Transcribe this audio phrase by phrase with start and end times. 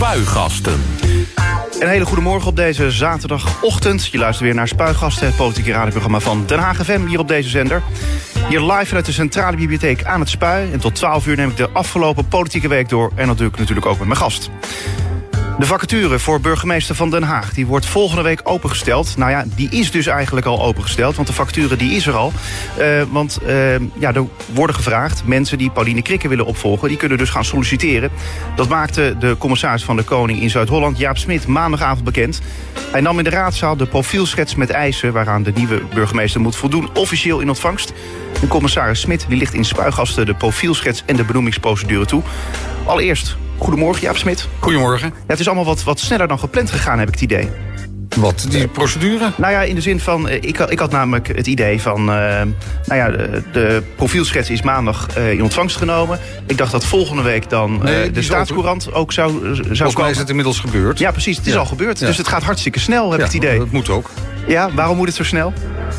[0.00, 0.80] Spuigasten.
[1.80, 4.06] Een hele goede morgen op deze zaterdagochtend.
[4.06, 7.48] Je luistert weer naar Spuigasten, het politieke radioprogramma van Den Haag FM, hier op deze
[7.48, 7.82] zender.
[8.48, 10.72] Hier live vanuit de Centrale Bibliotheek aan het Spui.
[10.72, 13.12] En tot 12 uur neem ik de afgelopen politieke week door.
[13.14, 14.50] En natuurlijk, natuurlijk ook met mijn gast.
[15.60, 19.16] De vacature voor burgemeester van Den Haag die wordt volgende week opengesteld.
[19.16, 22.32] Nou ja, die is dus eigenlijk al opengesteld, want de vacature die is er al.
[22.78, 26.88] Uh, want uh, ja, er worden gevraagd mensen die Pauline Krikke willen opvolgen...
[26.88, 28.10] die kunnen dus gaan solliciteren.
[28.56, 32.40] Dat maakte de commissaris van de Koning in Zuid-Holland, Jaap Smit, maandagavond bekend.
[32.90, 35.12] Hij nam in de raadzaal de profielschets met eisen...
[35.12, 37.92] waaraan de nieuwe burgemeester moet voldoen, officieel in ontvangst.
[38.42, 42.22] En commissaris Smit die ligt in spuigasten de profielschets en de benoemingsprocedure toe.
[42.84, 44.48] Allereerst, Goedemorgen, Jaap Smit.
[44.58, 45.08] Goedemorgen.
[45.08, 47.48] Ja, het is allemaal wat, wat sneller dan gepland gegaan, heb ik het idee.
[48.16, 49.30] Wat, die procedure?
[49.36, 52.00] Nou ja, in de zin van, ik, ik had namelijk het idee van...
[52.00, 52.52] Uh, nou
[52.86, 56.18] ja, de, de profielschets is maandag uh, in ontvangst genomen.
[56.46, 60.10] Ik dacht dat volgende week dan uh, nee, de staatscourant ook zou, zou Volgens mij
[60.10, 60.98] is het inmiddels gebeurd.
[60.98, 61.98] Ja, precies, het is al gebeurd.
[61.98, 62.06] Ja.
[62.06, 63.58] Dus het gaat hartstikke snel, heb ja, ik het idee.
[63.58, 64.10] dat moet ook.
[64.46, 65.52] Ja, waarom moet het zo snel?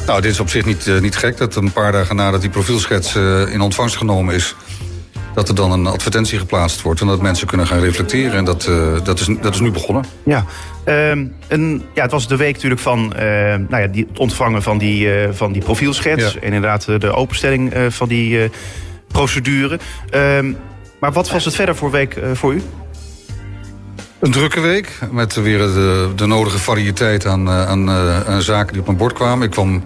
[0.07, 3.15] Nou, dit is op zich niet, niet gek dat een paar dagen nadat die profielschets
[3.51, 4.55] in ontvangst genomen is
[5.33, 7.01] dat er dan een advertentie geplaatst wordt...
[7.01, 8.37] en dat mensen kunnen gaan reflecteren.
[8.37, 10.05] En dat, uh, dat, is, dat is nu begonnen.
[10.23, 10.45] Ja,
[10.85, 13.21] um, en, ja het was de week natuurlijk van uh,
[13.69, 16.33] nou ja, die, het ontvangen van die, uh, van die profielschets...
[16.33, 16.39] Ja.
[16.39, 18.49] en inderdaad de openstelling van die
[19.07, 19.79] procedure.
[20.15, 20.57] Um,
[20.99, 22.61] maar wat was het verder voor week voor u?
[24.19, 28.85] Een drukke week, met weer de, de nodige variëteit aan, aan, aan zaken die op
[28.85, 29.45] mijn bord kwamen.
[29.45, 29.83] Ik kwam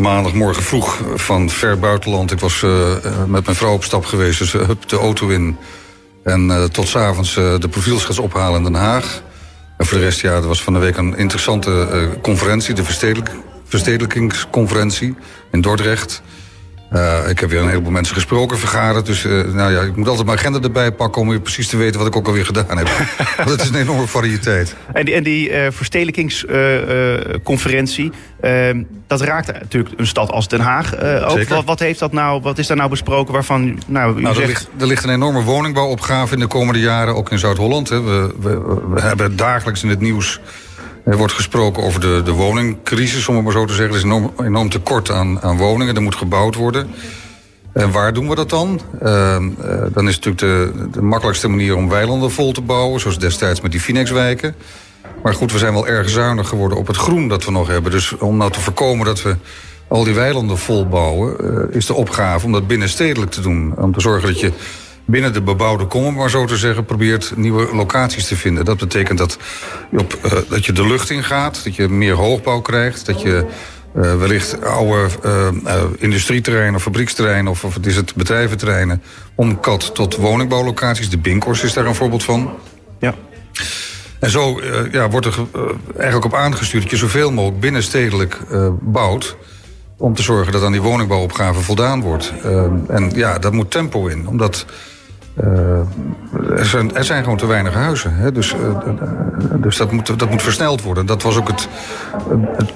[0.00, 2.32] maandagmorgen vroeg van ver buitenland.
[2.32, 2.92] Ik was uh,
[3.26, 5.56] met mijn vrouw op stap geweest, dus hup de auto in.
[6.24, 9.22] En tot s'avonds uh, de profielschets ophalen in Den Haag.
[9.76, 11.88] En voor de rest, ja, er was van de week een interessante
[12.22, 12.74] conferentie...
[12.74, 13.30] de verstedelijk,
[13.64, 15.14] verstedelijkingsconferentie
[15.50, 16.22] in Dordrecht...
[16.92, 19.06] Uh, ik heb weer een heleboel mensen gesproken, vergaderd.
[19.06, 21.22] Dus uh, nou ja, ik moet altijd mijn agenda erbij pakken...
[21.22, 22.88] om weer precies te weten wat ik ook alweer gedaan heb.
[23.36, 24.76] Want het is een enorme variëteit.
[24.92, 28.12] En die, en die uh, verstedelijkingsconferentie...
[29.06, 31.48] dat raakt natuurlijk een stad als Den Haag ook.
[31.48, 33.78] Wat, wat, heeft dat nou, wat is daar nou besproken waarvan...
[33.86, 34.46] Nou, u nou, zegt...
[34.46, 37.14] er, ligt, er ligt een enorme woningbouwopgave in de komende jaren...
[37.14, 37.88] ook in Zuid-Holland.
[37.88, 40.40] We, we, we hebben dagelijks in het nieuws...
[41.08, 43.90] Er wordt gesproken over de, de woningcrisis, om het maar zo te zeggen.
[43.90, 46.90] Er is enorm, enorm tekort aan, aan woningen, er moet gebouwd worden.
[47.72, 48.80] En waar doen we dat dan?
[49.02, 53.00] Uh, uh, dan is natuurlijk de, de makkelijkste manier om weilanden vol te bouwen...
[53.00, 54.54] zoals destijds met die Finex-wijken.
[55.22, 57.90] Maar goed, we zijn wel erg zuinig geworden op het groen dat we nog hebben.
[57.90, 59.36] Dus om nou te voorkomen dat we
[59.88, 61.36] al die weilanden vol bouwen...
[61.40, 63.74] Uh, is de opgave om dat binnenstedelijk te doen.
[63.76, 64.52] Om te zorgen dat je
[65.08, 68.64] binnen de bebouwde kom, om maar zo te zeggen, probeert nieuwe locaties te vinden.
[68.64, 69.38] Dat betekent dat
[69.90, 73.44] je, op, uh, dat je de lucht ingaat, dat je meer hoogbouw krijgt, dat je
[73.96, 79.02] uh, wellicht oude uh, industrieterreinen of fabrieksterreinen of, of het is het bedrijventerreinen
[79.34, 81.10] omkat tot woningbouwlocaties.
[81.10, 82.50] De Binkors is daar een voorbeeld van.
[82.98, 83.14] Ja.
[84.20, 84.60] En zo
[84.92, 85.34] ja, wordt er
[85.96, 88.38] eigenlijk op aangestuurd dat je zoveel mogelijk binnenstedelijk
[88.80, 89.36] bouwt
[89.96, 92.32] om te zorgen dat aan die woningbouwopgave voldaan wordt.
[92.44, 94.66] Uh, en ja, dat moet tempo in, omdat
[96.56, 98.14] er, zijn, er zijn gewoon te weinig huizen.
[98.14, 98.32] Hè?
[98.32, 98.78] Dus, uh,
[99.56, 101.06] dus dat, moet, dat moet versneld worden.
[101.06, 101.68] Dat was ook het,
[102.56, 102.74] het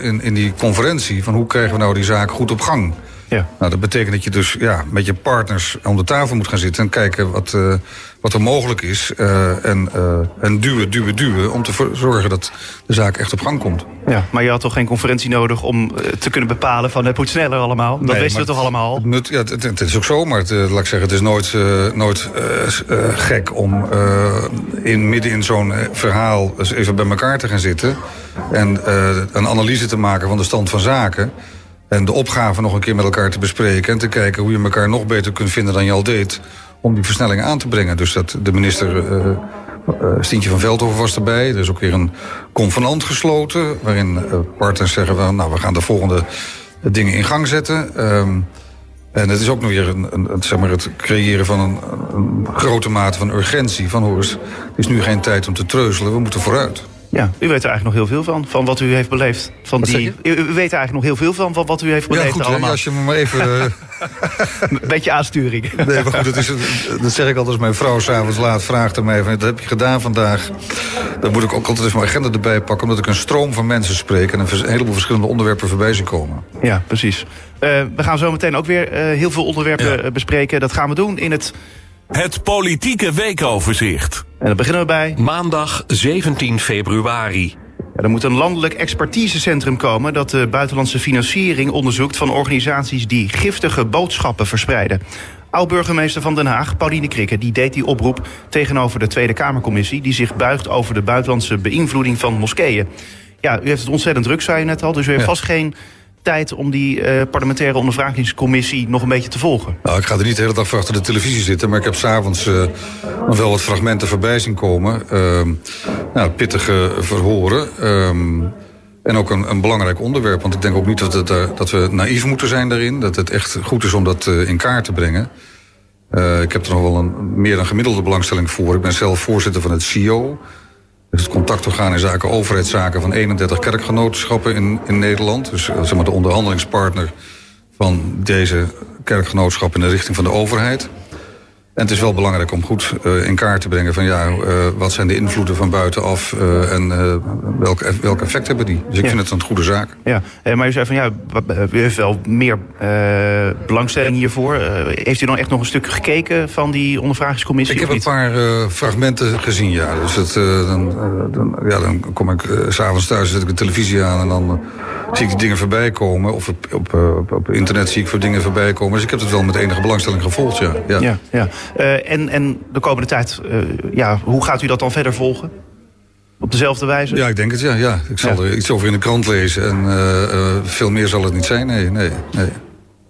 [0.00, 1.24] in, in die conferentie...
[1.24, 2.94] van hoe krijgen we nou die zaak goed op gang...
[3.32, 3.46] Ja.
[3.58, 6.58] Nou, dat betekent dat je dus ja, met je partners om de tafel moet gaan
[6.58, 6.82] zitten...
[6.82, 7.74] en kijken wat, uh,
[8.20, 9.12] wat er mogelijk is.
[9.16, 11.52] Uh, en, uh, en duwen, duwen, duwen...
[11.52, 12.52] om te zorgen dat
[12.86, 13.84] de zaak echt op gang komt.
[14.06, 16.90] Ja, maar je had toch geen conferentie nodig om te kunnen bepalen...
[16.90, 17.98] van het moet sneller allemaal?
[17.98, 19.02] Dat nee, wisten we toch allemaal?
[19.10, 21.00] Het, ja, het, het, het, is ook zo, maar het, laat ik zeggen...
[21.00, 21.56] het is nooit,
[21.94, 22.30] nooit
[23.14, 23.86] gek om
[24.82, 26.54] in, midden in zo'n verhaal...
[26.58, 27.96] eens even bij elkaar te gaan zitten...
[28.50, 28.80] en
[29.32, 31.32] een analyse te maken van de stand van zaken...
[31.92, 33.92] En de opgave nog een keer met elkaar te bespreken...
[33.92, 36.40] en te kijken hoe je elkaar nog beter kunt vinden dan je al deed...
[36.80, 37.96] om die versnelling aan te brengen.
[37.96, 41.48] Dus dat de minister uh, uh, Stientje van Veldhoven was erbij.
[41.48, 42.10] Er is ook weer een
[42.52, 43.78] convenant gesloten...
[43.82, 44.18] waarin
[44.58, 46.24] partners zeggen, van, nou, we gaan de volgende
[46.80, 48.06] dingen in gang zetten...
[48.16, 48.46] Um,
[49.12, 51.78] en het is ook nog weer een, zeg maar het creëren van een,
[52.14, 53.88] een grote mate van urgentie.
[53.88, 54.38] Van hoor het
[54.76, 56.82] is nu geen tijd om te treuzelen, we moeten vooruit.
[57.12, 59.52] Ja, u weet er eigenlijk nog heel veel van, van wat u heeft beleefd.
[59.62, 61.92] Van Wat die, u, u, weet er eigenlijk nog heel veel van, van wat u
[61.92, 62.64] heeft beleefd ja, goed, allemaal.
[62.64, 63.46] Hè, als je me maar even...
[63.48, 63.64] uh...
[64.70, 65.72] Een beetje aansturing.
[65.86, 66.52] Nee, maar goed, het is,
[67.00, 69.22] dat zeg ik altijd als mijn vrouw s'avonds laat vraagt aan mij...
[69.22, 70.50] Van, wat heb je gedaan vandaag?
[71.20, 72.82] Dan moet ik ook altijd even mijn agenda erbij pakken...
[72.82, 74.32] omdat ik een stroom van mensen spreek...
[74.32, 76.42] en een heleboel verschillende onderwerpen voorbij zien komen.
[76.62, 77.20] Ja, precies.
[77.20, 77.28] Uh,
[77.96, 80.10] we gaan zo meteen ook weer uh, heel veel onderwerpen ja.
[80.10, 80.60] bespreken.
[80.60, 81.52] Dat gaan we doen in het...
[82.12, 84.24] Het politieke weekoverzicht.
[84.38, 85.14] En dan beginnen we bij...
[85.18, 87.54] Maandag 17 februari.
[87.94, 90.12] Ja, er moet een landelijk expertisecentrum komen...
[90.12, 93.06] dat de buitenlandse financiering onderzoekt van organisaties...
[93.06, 95.02] die giftige boodschappen verspreiden.
[95.50, 100.00] Oud-burgemeester van Den Haag, Pauline Krikke, die deed die oproep tegenover de Tweede Kamercommissie...
[100.00, 102.88] die zich buigt over de buitenlandse beïnvloeding van moskeeën.
[103.40, 105.74] Ja, u heeft het ontzettend druk, zei je net al, dus u heeft vast geen
[106.22, 109.76] tijd om die uh, parlementaire ondervragingscommissie nog een beetje te volgen?
[109.82, 111.68] Nou, ik ga er niet de hele dag voor achter de televisie zitten...
[111.68, 112.64] maar ik heb s'avonds uh,
[113.26, 115.02] nog wel wat fragmenten voorbij zien komen.
[115.12, 115.40] Uh,
[116.14, 117.68] nou, pittige verhoren.
[117.78, 118.42] Ehm,
[119.02, 120.42] en ook een, een, belangrijk onderwerp.
[120.42, 123.00] Want ik denk ook niet dat, het, uh, dat we naïef moeten zijn daarin.
[123.00, 125.28] Dat het echt goed is om dat in kaart te brengen.
[126.42, 128.74] ik heb er nog wel een meer dan gemiddelde belangstelling voor.
[128.74, 130.38] Ik ben zelf voorzitter van het CIO
[131.20, 135.50] het contactorgaan in zaken overheidszaken van 31 kerkgenootschappen in, in Nederland.
[135.50, 137.12] Dus eh, zeg maar de onderhandelingspartner
[137.76, 138.66] van deze
[139.04, 140.88] kerkgenootschap in de richting van de overheid.
[141.74, 144.36] En het is wel belangrijk om goed uh, in kaart te brengen van ja, uh,
[144.76, 146.88] wat zijn de invloeden van buitenaf uh, en
[147.58, 148.82] welk, welk effect hebben die.
[148.88, 149.08] Dus ik ja.
[149.08, 149.88] vind het een goede zaak.
[150.04, 150.22] Ja,
[150.54, 151.10] maar u zei van ja,
[151.72, 152.58] u heeft wel meer
[153.66, 154.54] belangstelling hiervoor.
[154.86, 157.74] heeft u dan echt nog een stuk gekeken van die ondervragingscommissie?
[157.74, 158.32] Ik heb een paar
[158.70, 159.94] fragmenten gezien, ja.
[160.00, 160.32] Dus het,
[160.66, 160.92] dan,
[161.30, 164.60] dan, ja, dan kom ik s'avonds thuis, zet ik de televisie aan en dan
[165.12, 166.34] zie ik die dingen voorbij komen.
[166.34, 168.92] Of op, op, op, op, internet zie ik voor dingen voorbij komen.
[168.92, 170.72] Dus ik heb het wel met enige belangstelling gevolgd, ja.
[170.88, 171.00] ja.
[171.00, 171.48] ja, ja.
[171.76, 173.58] Uh, en, en de komende tijd, uh,
[173.94, 175.50] ja, hoe gaat u dat dan verder volgen?
[176.40, 177.16] Op dezelfde wijze?
[177.16, 177.74] Ja, ik denk het, ja.
[177.74, 178.00] ja.
[178.08, 178.50] Ik zal ja.
[178.50, 179.68] er iets over in de krant lezen.
[179.68, 182.48] En uh, veel meer zal het niet zijn, nee, nee, nee.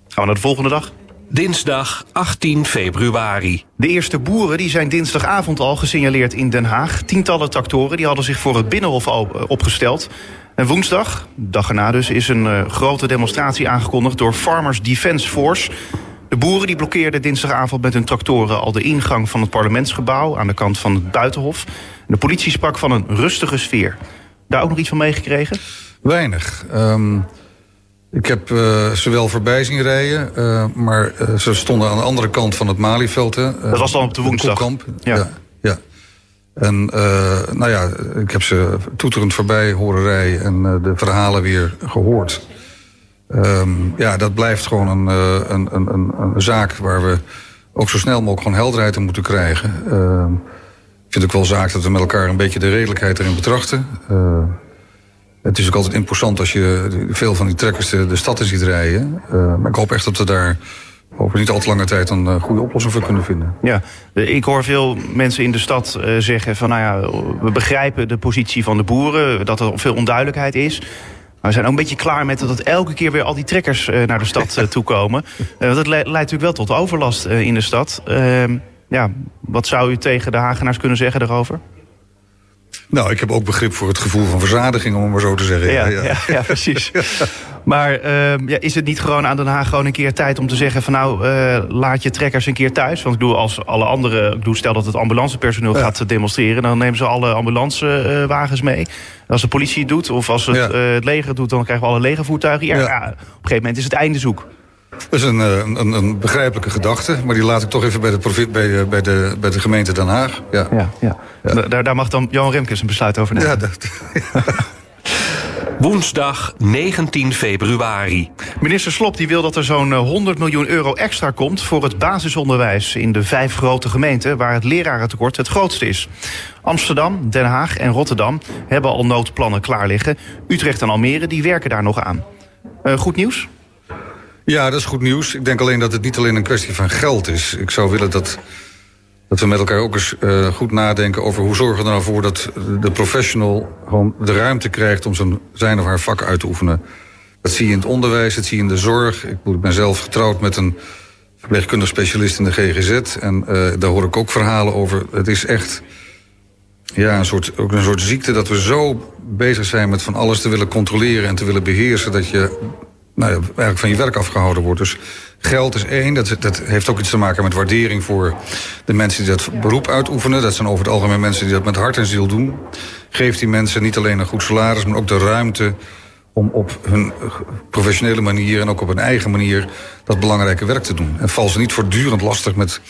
[0.08, 0.92] Gaan we naar de volgende dag?
[1.28, 3.64] Dinsdag 18 februari.
[3.76, 7.02] De eerste boeren die zijn dinsdagavond al gesignaleerd in Den Haag.
[7.02, 9.06] Tientallen tractoren die hadden zich voor het Binnenhof
[9.46, 10.08] opgesteld.
[10.54, 15.70] En woensdag, dag erna dus, is een uh, grote demonstratie aangekondigd door Farmers Defence Force.
[16.32, 20.46] De boeren die blokkeerden dinsdagavond met hun tractoren al de ingang van het parlementsgebouw aan
[20.46, 21.64] de kant van het buitenhof.
[22.06, 23.96] De politie sprak van een rustige sfeer.
[24.48, 25.58] Daar ook nog iets van meegekregen?
[26.02, 26.64] Weinig.
[26.74, 27.24] Um,
[28.12, 32.02] ik heb uh, ze wel voorbij zien rijden, uh, maar uh, ze stonden aan de
[32.02, 33.34] andere kant van het Malieveld.
[33.34, 34.60] Dat was dan op de woensdag?
[34.60, 35.16] Ja.
[35.16, 35.30] ja.
[35.62, 35.78] ja.
[36.54, 36.84] En
[37.52, 37.88] nou ja,
[38.20, 42.46] ik heb ze toeterend voorbij horen rijden en de verhalen weer gehoord.
[43.34, 45.06] Um, ja, dat blijft gewoon een,
[45.54, 47.18] een, een, een, een zaak waar we
[47.72, 49.82] ook zo snel mogelijk gewoon helderheid in moeten krijgen.
[49.86, 50.24] Uh,
[51.06, 53.86] ik vind ook wel zaak dat we met elkaar een beetje de redelijkheid erin betrachten.
[54.10, 54.42] Uh,
[55.42, 58.62] het is ook altijd imposant als je veel van die trekkers de, stad in ziet
[58.62, 59.22] rijden.
[59.30, 60.56] Maar ik hoop echt dat we daar
[61.16, 63.54] over niet al te lange tijd een goede oplossing voor kunnen vinden.
[63.62, 63.82] Ja,
[64.14, 67.10] ik hoor veel mensen in de stad uh, zeggen van nou ja,
[67.44, 70.82] we begrijpen de positie van de boeren, dat er veel onduidelijkheid is.
[71.42, 74.06] We zijn ook een beetje klaar met dat elke keer weer al die trekkers uh,
[74.06, 75.24] naar de stad uh, toekomen.
[75.58, 78.02] Uh, dat le leidt natuurlijk wel tot overlast in de stad.
[78.04, 78.58] Ehm,
[78.88, 79.10] ja,
[79.40, 81.60] wat zou u tegen de Hagenaars kunnen zeggen daarover?
[82.92, 85.44] Nou, ik heb ook begrip voor het gevoel van verzadiging, om het maar zo te
[85.44, 85.72] zeggen.
[85.72, 86.02] Ja, ja.
[86.02, 86.90] ja, ja precies.
[87.64, 90.46] maar uh, ja, is het niet gewoon aan Den Haag gewoon een keer tijd om
[90.46, 93.02] te zeggen van nou, uh, laat je trekkers een keer thuis?
[93.02, 96.78] Want ik doe als alle andere, ik bedoel, stel dat het ambulancepersoneel gaat demonstreren, dan
[96.78, 98.86] nemen ze alle ambulancewagens mee.
[99.28, 101.92] Als de politie het doet of als het, uh, het leger doet, dan krijgen we
[101.92, 102.66] alle legervoertuigen.
[102.66, 102.84] Ja, ja.
[102.84, 104.46] op een gegeven moment is het einde zoek.
[104.92, 108.18] Dat is een, een, een, begrijpelijke gedachte, maar die laat ik toch even bij de,
[108.18, 110.42] profit, bij, bij de, bij de gemeente Den Haag.
[110.50, 110.66] Ja.
[110.70, 111.16] Ja, ja.
[111.42, 111.68] ja.
[111.68, 113.50] Daar, daar mag dan Johan Remkes een besluit over nemen.
[113.50, 113.78] Ja, dat,
[115.78, 118.30] Woensdag 19 februari.
[118.60, 122.96] Minister Slop die wil dat er zo'n 100 miljoen euro extra komt voor het basisonderwijs
[122.96, 126.08] in de vijf grote gemeenten waar het lerarentekort het grootste is.
[126.60, 130.18] Amsterdam, Den Haag en Rotterdam hebben al noodplannen klaar liggen.
[130.48, 132.24] Utrecht en Almere die werken daar nog aan.
[132.84, 133.48] Uh, goed nieuws?
[134.44, 135.34] Ja, dat is goed nieuws.
[135.34, 137.54] Ik denk alleen dat het niet alleen een kwestie van geld is.
[137.54, 138.38] Ik zou willen dat,
[139.28, 142.02] dat we met elkaar ook eens uh, goed nadenken over hoe zorgen we er nou
[142.02, 146.40] voor dat de professional gewoon de ruimte krijgt om zijn, zijn of haar vak uit
[146.40, 146.82] te oefenen.
[147.40, 149.26] Dat zie je in het onderwijs, dat zie je in de zorg.
[149.26, 150.78] Ik ben zelf getrouwd met een
[151.36, 153.16] verpleegkundig specialist in de GGZ.
[153.16, 155.06] En uh, daar hoor ik ook verhalen over.
[155.12, 155.82] Het is echt
[156.94, 160.40] ja, een soort, ook een soort ziekte dat we zo bezig zijn met van alles
[160.40, 162.12] te willen controleren en te willen beheersen.
[162.12, 162.58] Dat je
[163.14, 164.80] nou ja, eigenlijk van je werk afgehouden wordt.
[164.80, 164.98] Dus
[165.38, 166.14] geld is één.
[166.14, 168.34] Dat, dat heeft ook iets te maken met waardering voor
[168.84, 170.42] de mensen die dat beroep uitoefenen.
[170.42, 172.54] Dat zijn over het algemeen mensen die dat met hart en ziel doen.
[173.10, 175.74] Geeft die mensen niet alleen een goed salaris, maar ook de ruimte
[176.32, 177.12] om op hun
[177.70, 179.68] professionele manier en ook op hun eigen manier
[180.04, 181.16] dat belangrijke werk te doen.
[181.18, 182.80] En val ze niet voortdurend lastig met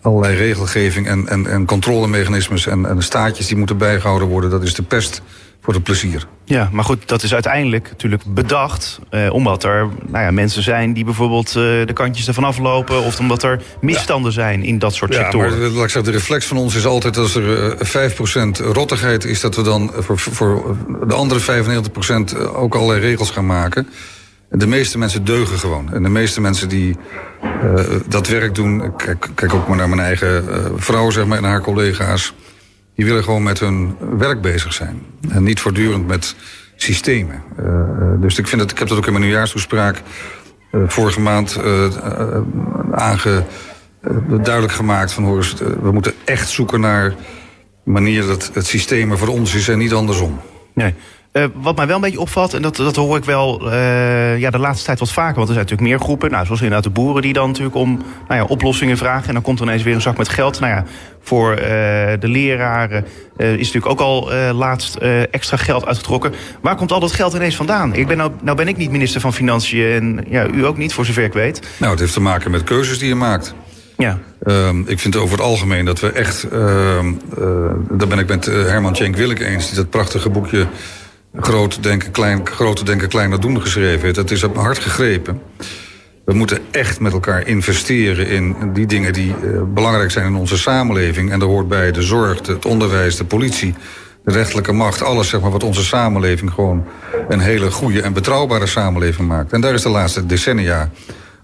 [0.00, 4.50] allerlei regelgeving en, en, en controlemechanismes en, en staatjes die moeten bijgehouden worden.
[4.50, 5.22] Dat is de pest
[5.66, 6.26] voor het plezier.
[6.44, 8.98] Ja, maar goed, dat is uiteindelijk natuurlijk bedacht.
[9.10, 13.02] Eh, omdat er nou ja, mensen zijn die bijvoorbeeld eh, de kantjes ervan aflopen.
[13.02, 14.36] Of omdat er misstanden ja.
[14.36, 15.50] zijn in dat soort ja, sectoren.
[15.50, 19.24] Maar, laat ik zeggen, de reflex van ons is altijd als er uh, 5% rottigheid
[19.24, 19.40] is...
[19.40, 21.64] dat we dan voor, voor de andere
[22.34, 23.88] 95% ook allerlei regels gaan maken.
[24.50, 25.92] de meeste mensen deugen gewoon.
[25.92, 26.96] En de meeste mensen die
[27.64, 28.96] uh, dat werk doen...
[28.96, 32.34] Kijk, kijk ook maar naar mijn eigen uh, vrouw zeg maar, en haar collega's...
[32.96, 35.02] die willen gewoon met hun werk bezig zijn.
[35.28, 36.34] En niet voortdurend met
[36.76, 37.42] systemen.
[37.60, 40.02] Uh, dus ik, vind dat, ik heb dat ook in mijn nieuwjaarstoespraak...
[40.86, 41.60] vorige maand
[42.90, 43.44] aange,
[44.28, 45.12] duidelijk gemaakt...
[45.12, 47.14] van hoor, we moeten echt zoeken naar
[47.84, 50.40] manier dat het systeem er voor ons is en niet andersom.
[50.74, 50.94] Nee.
[51.36, 54.50] Uh, wat mij wel een beetje opvalt, en dat, dat hoor ik wel uh, ja,
[54.50, 55.34] de laatste tijd wat vaker...
[55.34, 57.22] want er zijn natuurlijk meer groepen, nou, zoals inderdaad de boeren...
[57.22, 59.28] die dan natuurlijk om nou ja, oplossingen vragen.
[59.28, 60.60] En dan komt er ineens weer een zak met geld.
[60.60, 60.84] Nou ja,
[61.20, 61.58] voor uh,
[62.20, 63.04] de leraren
[63.36, 64.94] is natuurlijk ook al laatst
[65.30, 66.32] extra geld uitgetrokken.
[66.60, 67.94] Waar komt al dat geld ineens vandaan?
[67.94, 70.92] Ik ben nou, nou ben ik niet minister van Financiën en ja, u ook niet,
[70.92, 71.68] voor zover ik weet.
[71.76, 73.54] Nou, het heeft te maken met keuzes die je maakt.
[73.96, 74.18] Ja.
[74.46, 76.46] Um, ik vind over het algemeen dat we echt...
[76.52, 77.04] Uh, uh,
[77.90, 79.66] daar ben ik met Herman Tjenk Willek eens...
[79.66, 80.66] die dat prachtige boekje
[81.36, 84.14] Groot Denken, Klein, Grote Denken, Kleiner Doen geschreven heeft.
[84.14, 85.40] Dat is op hart gegrepen.
[86.24, 90.58] We moeten echt met elkaar investeren in die dingen die uh, belangrijk zijn in onze
[90.58, 91.30] samenleving.
[91.30, 93.74] En daar hoort bij de zorg, het onderwijs, de politie,
[94.24, 95.02] de rechterlijke macht.
[95.02, 96.84] Alles zeg maar, wat onze samenleving gewoon
[97.28, 99.52] een hele goede en betrouwbare samenleving maakt.
[99.52, 100.90] En daar is de laatste decennia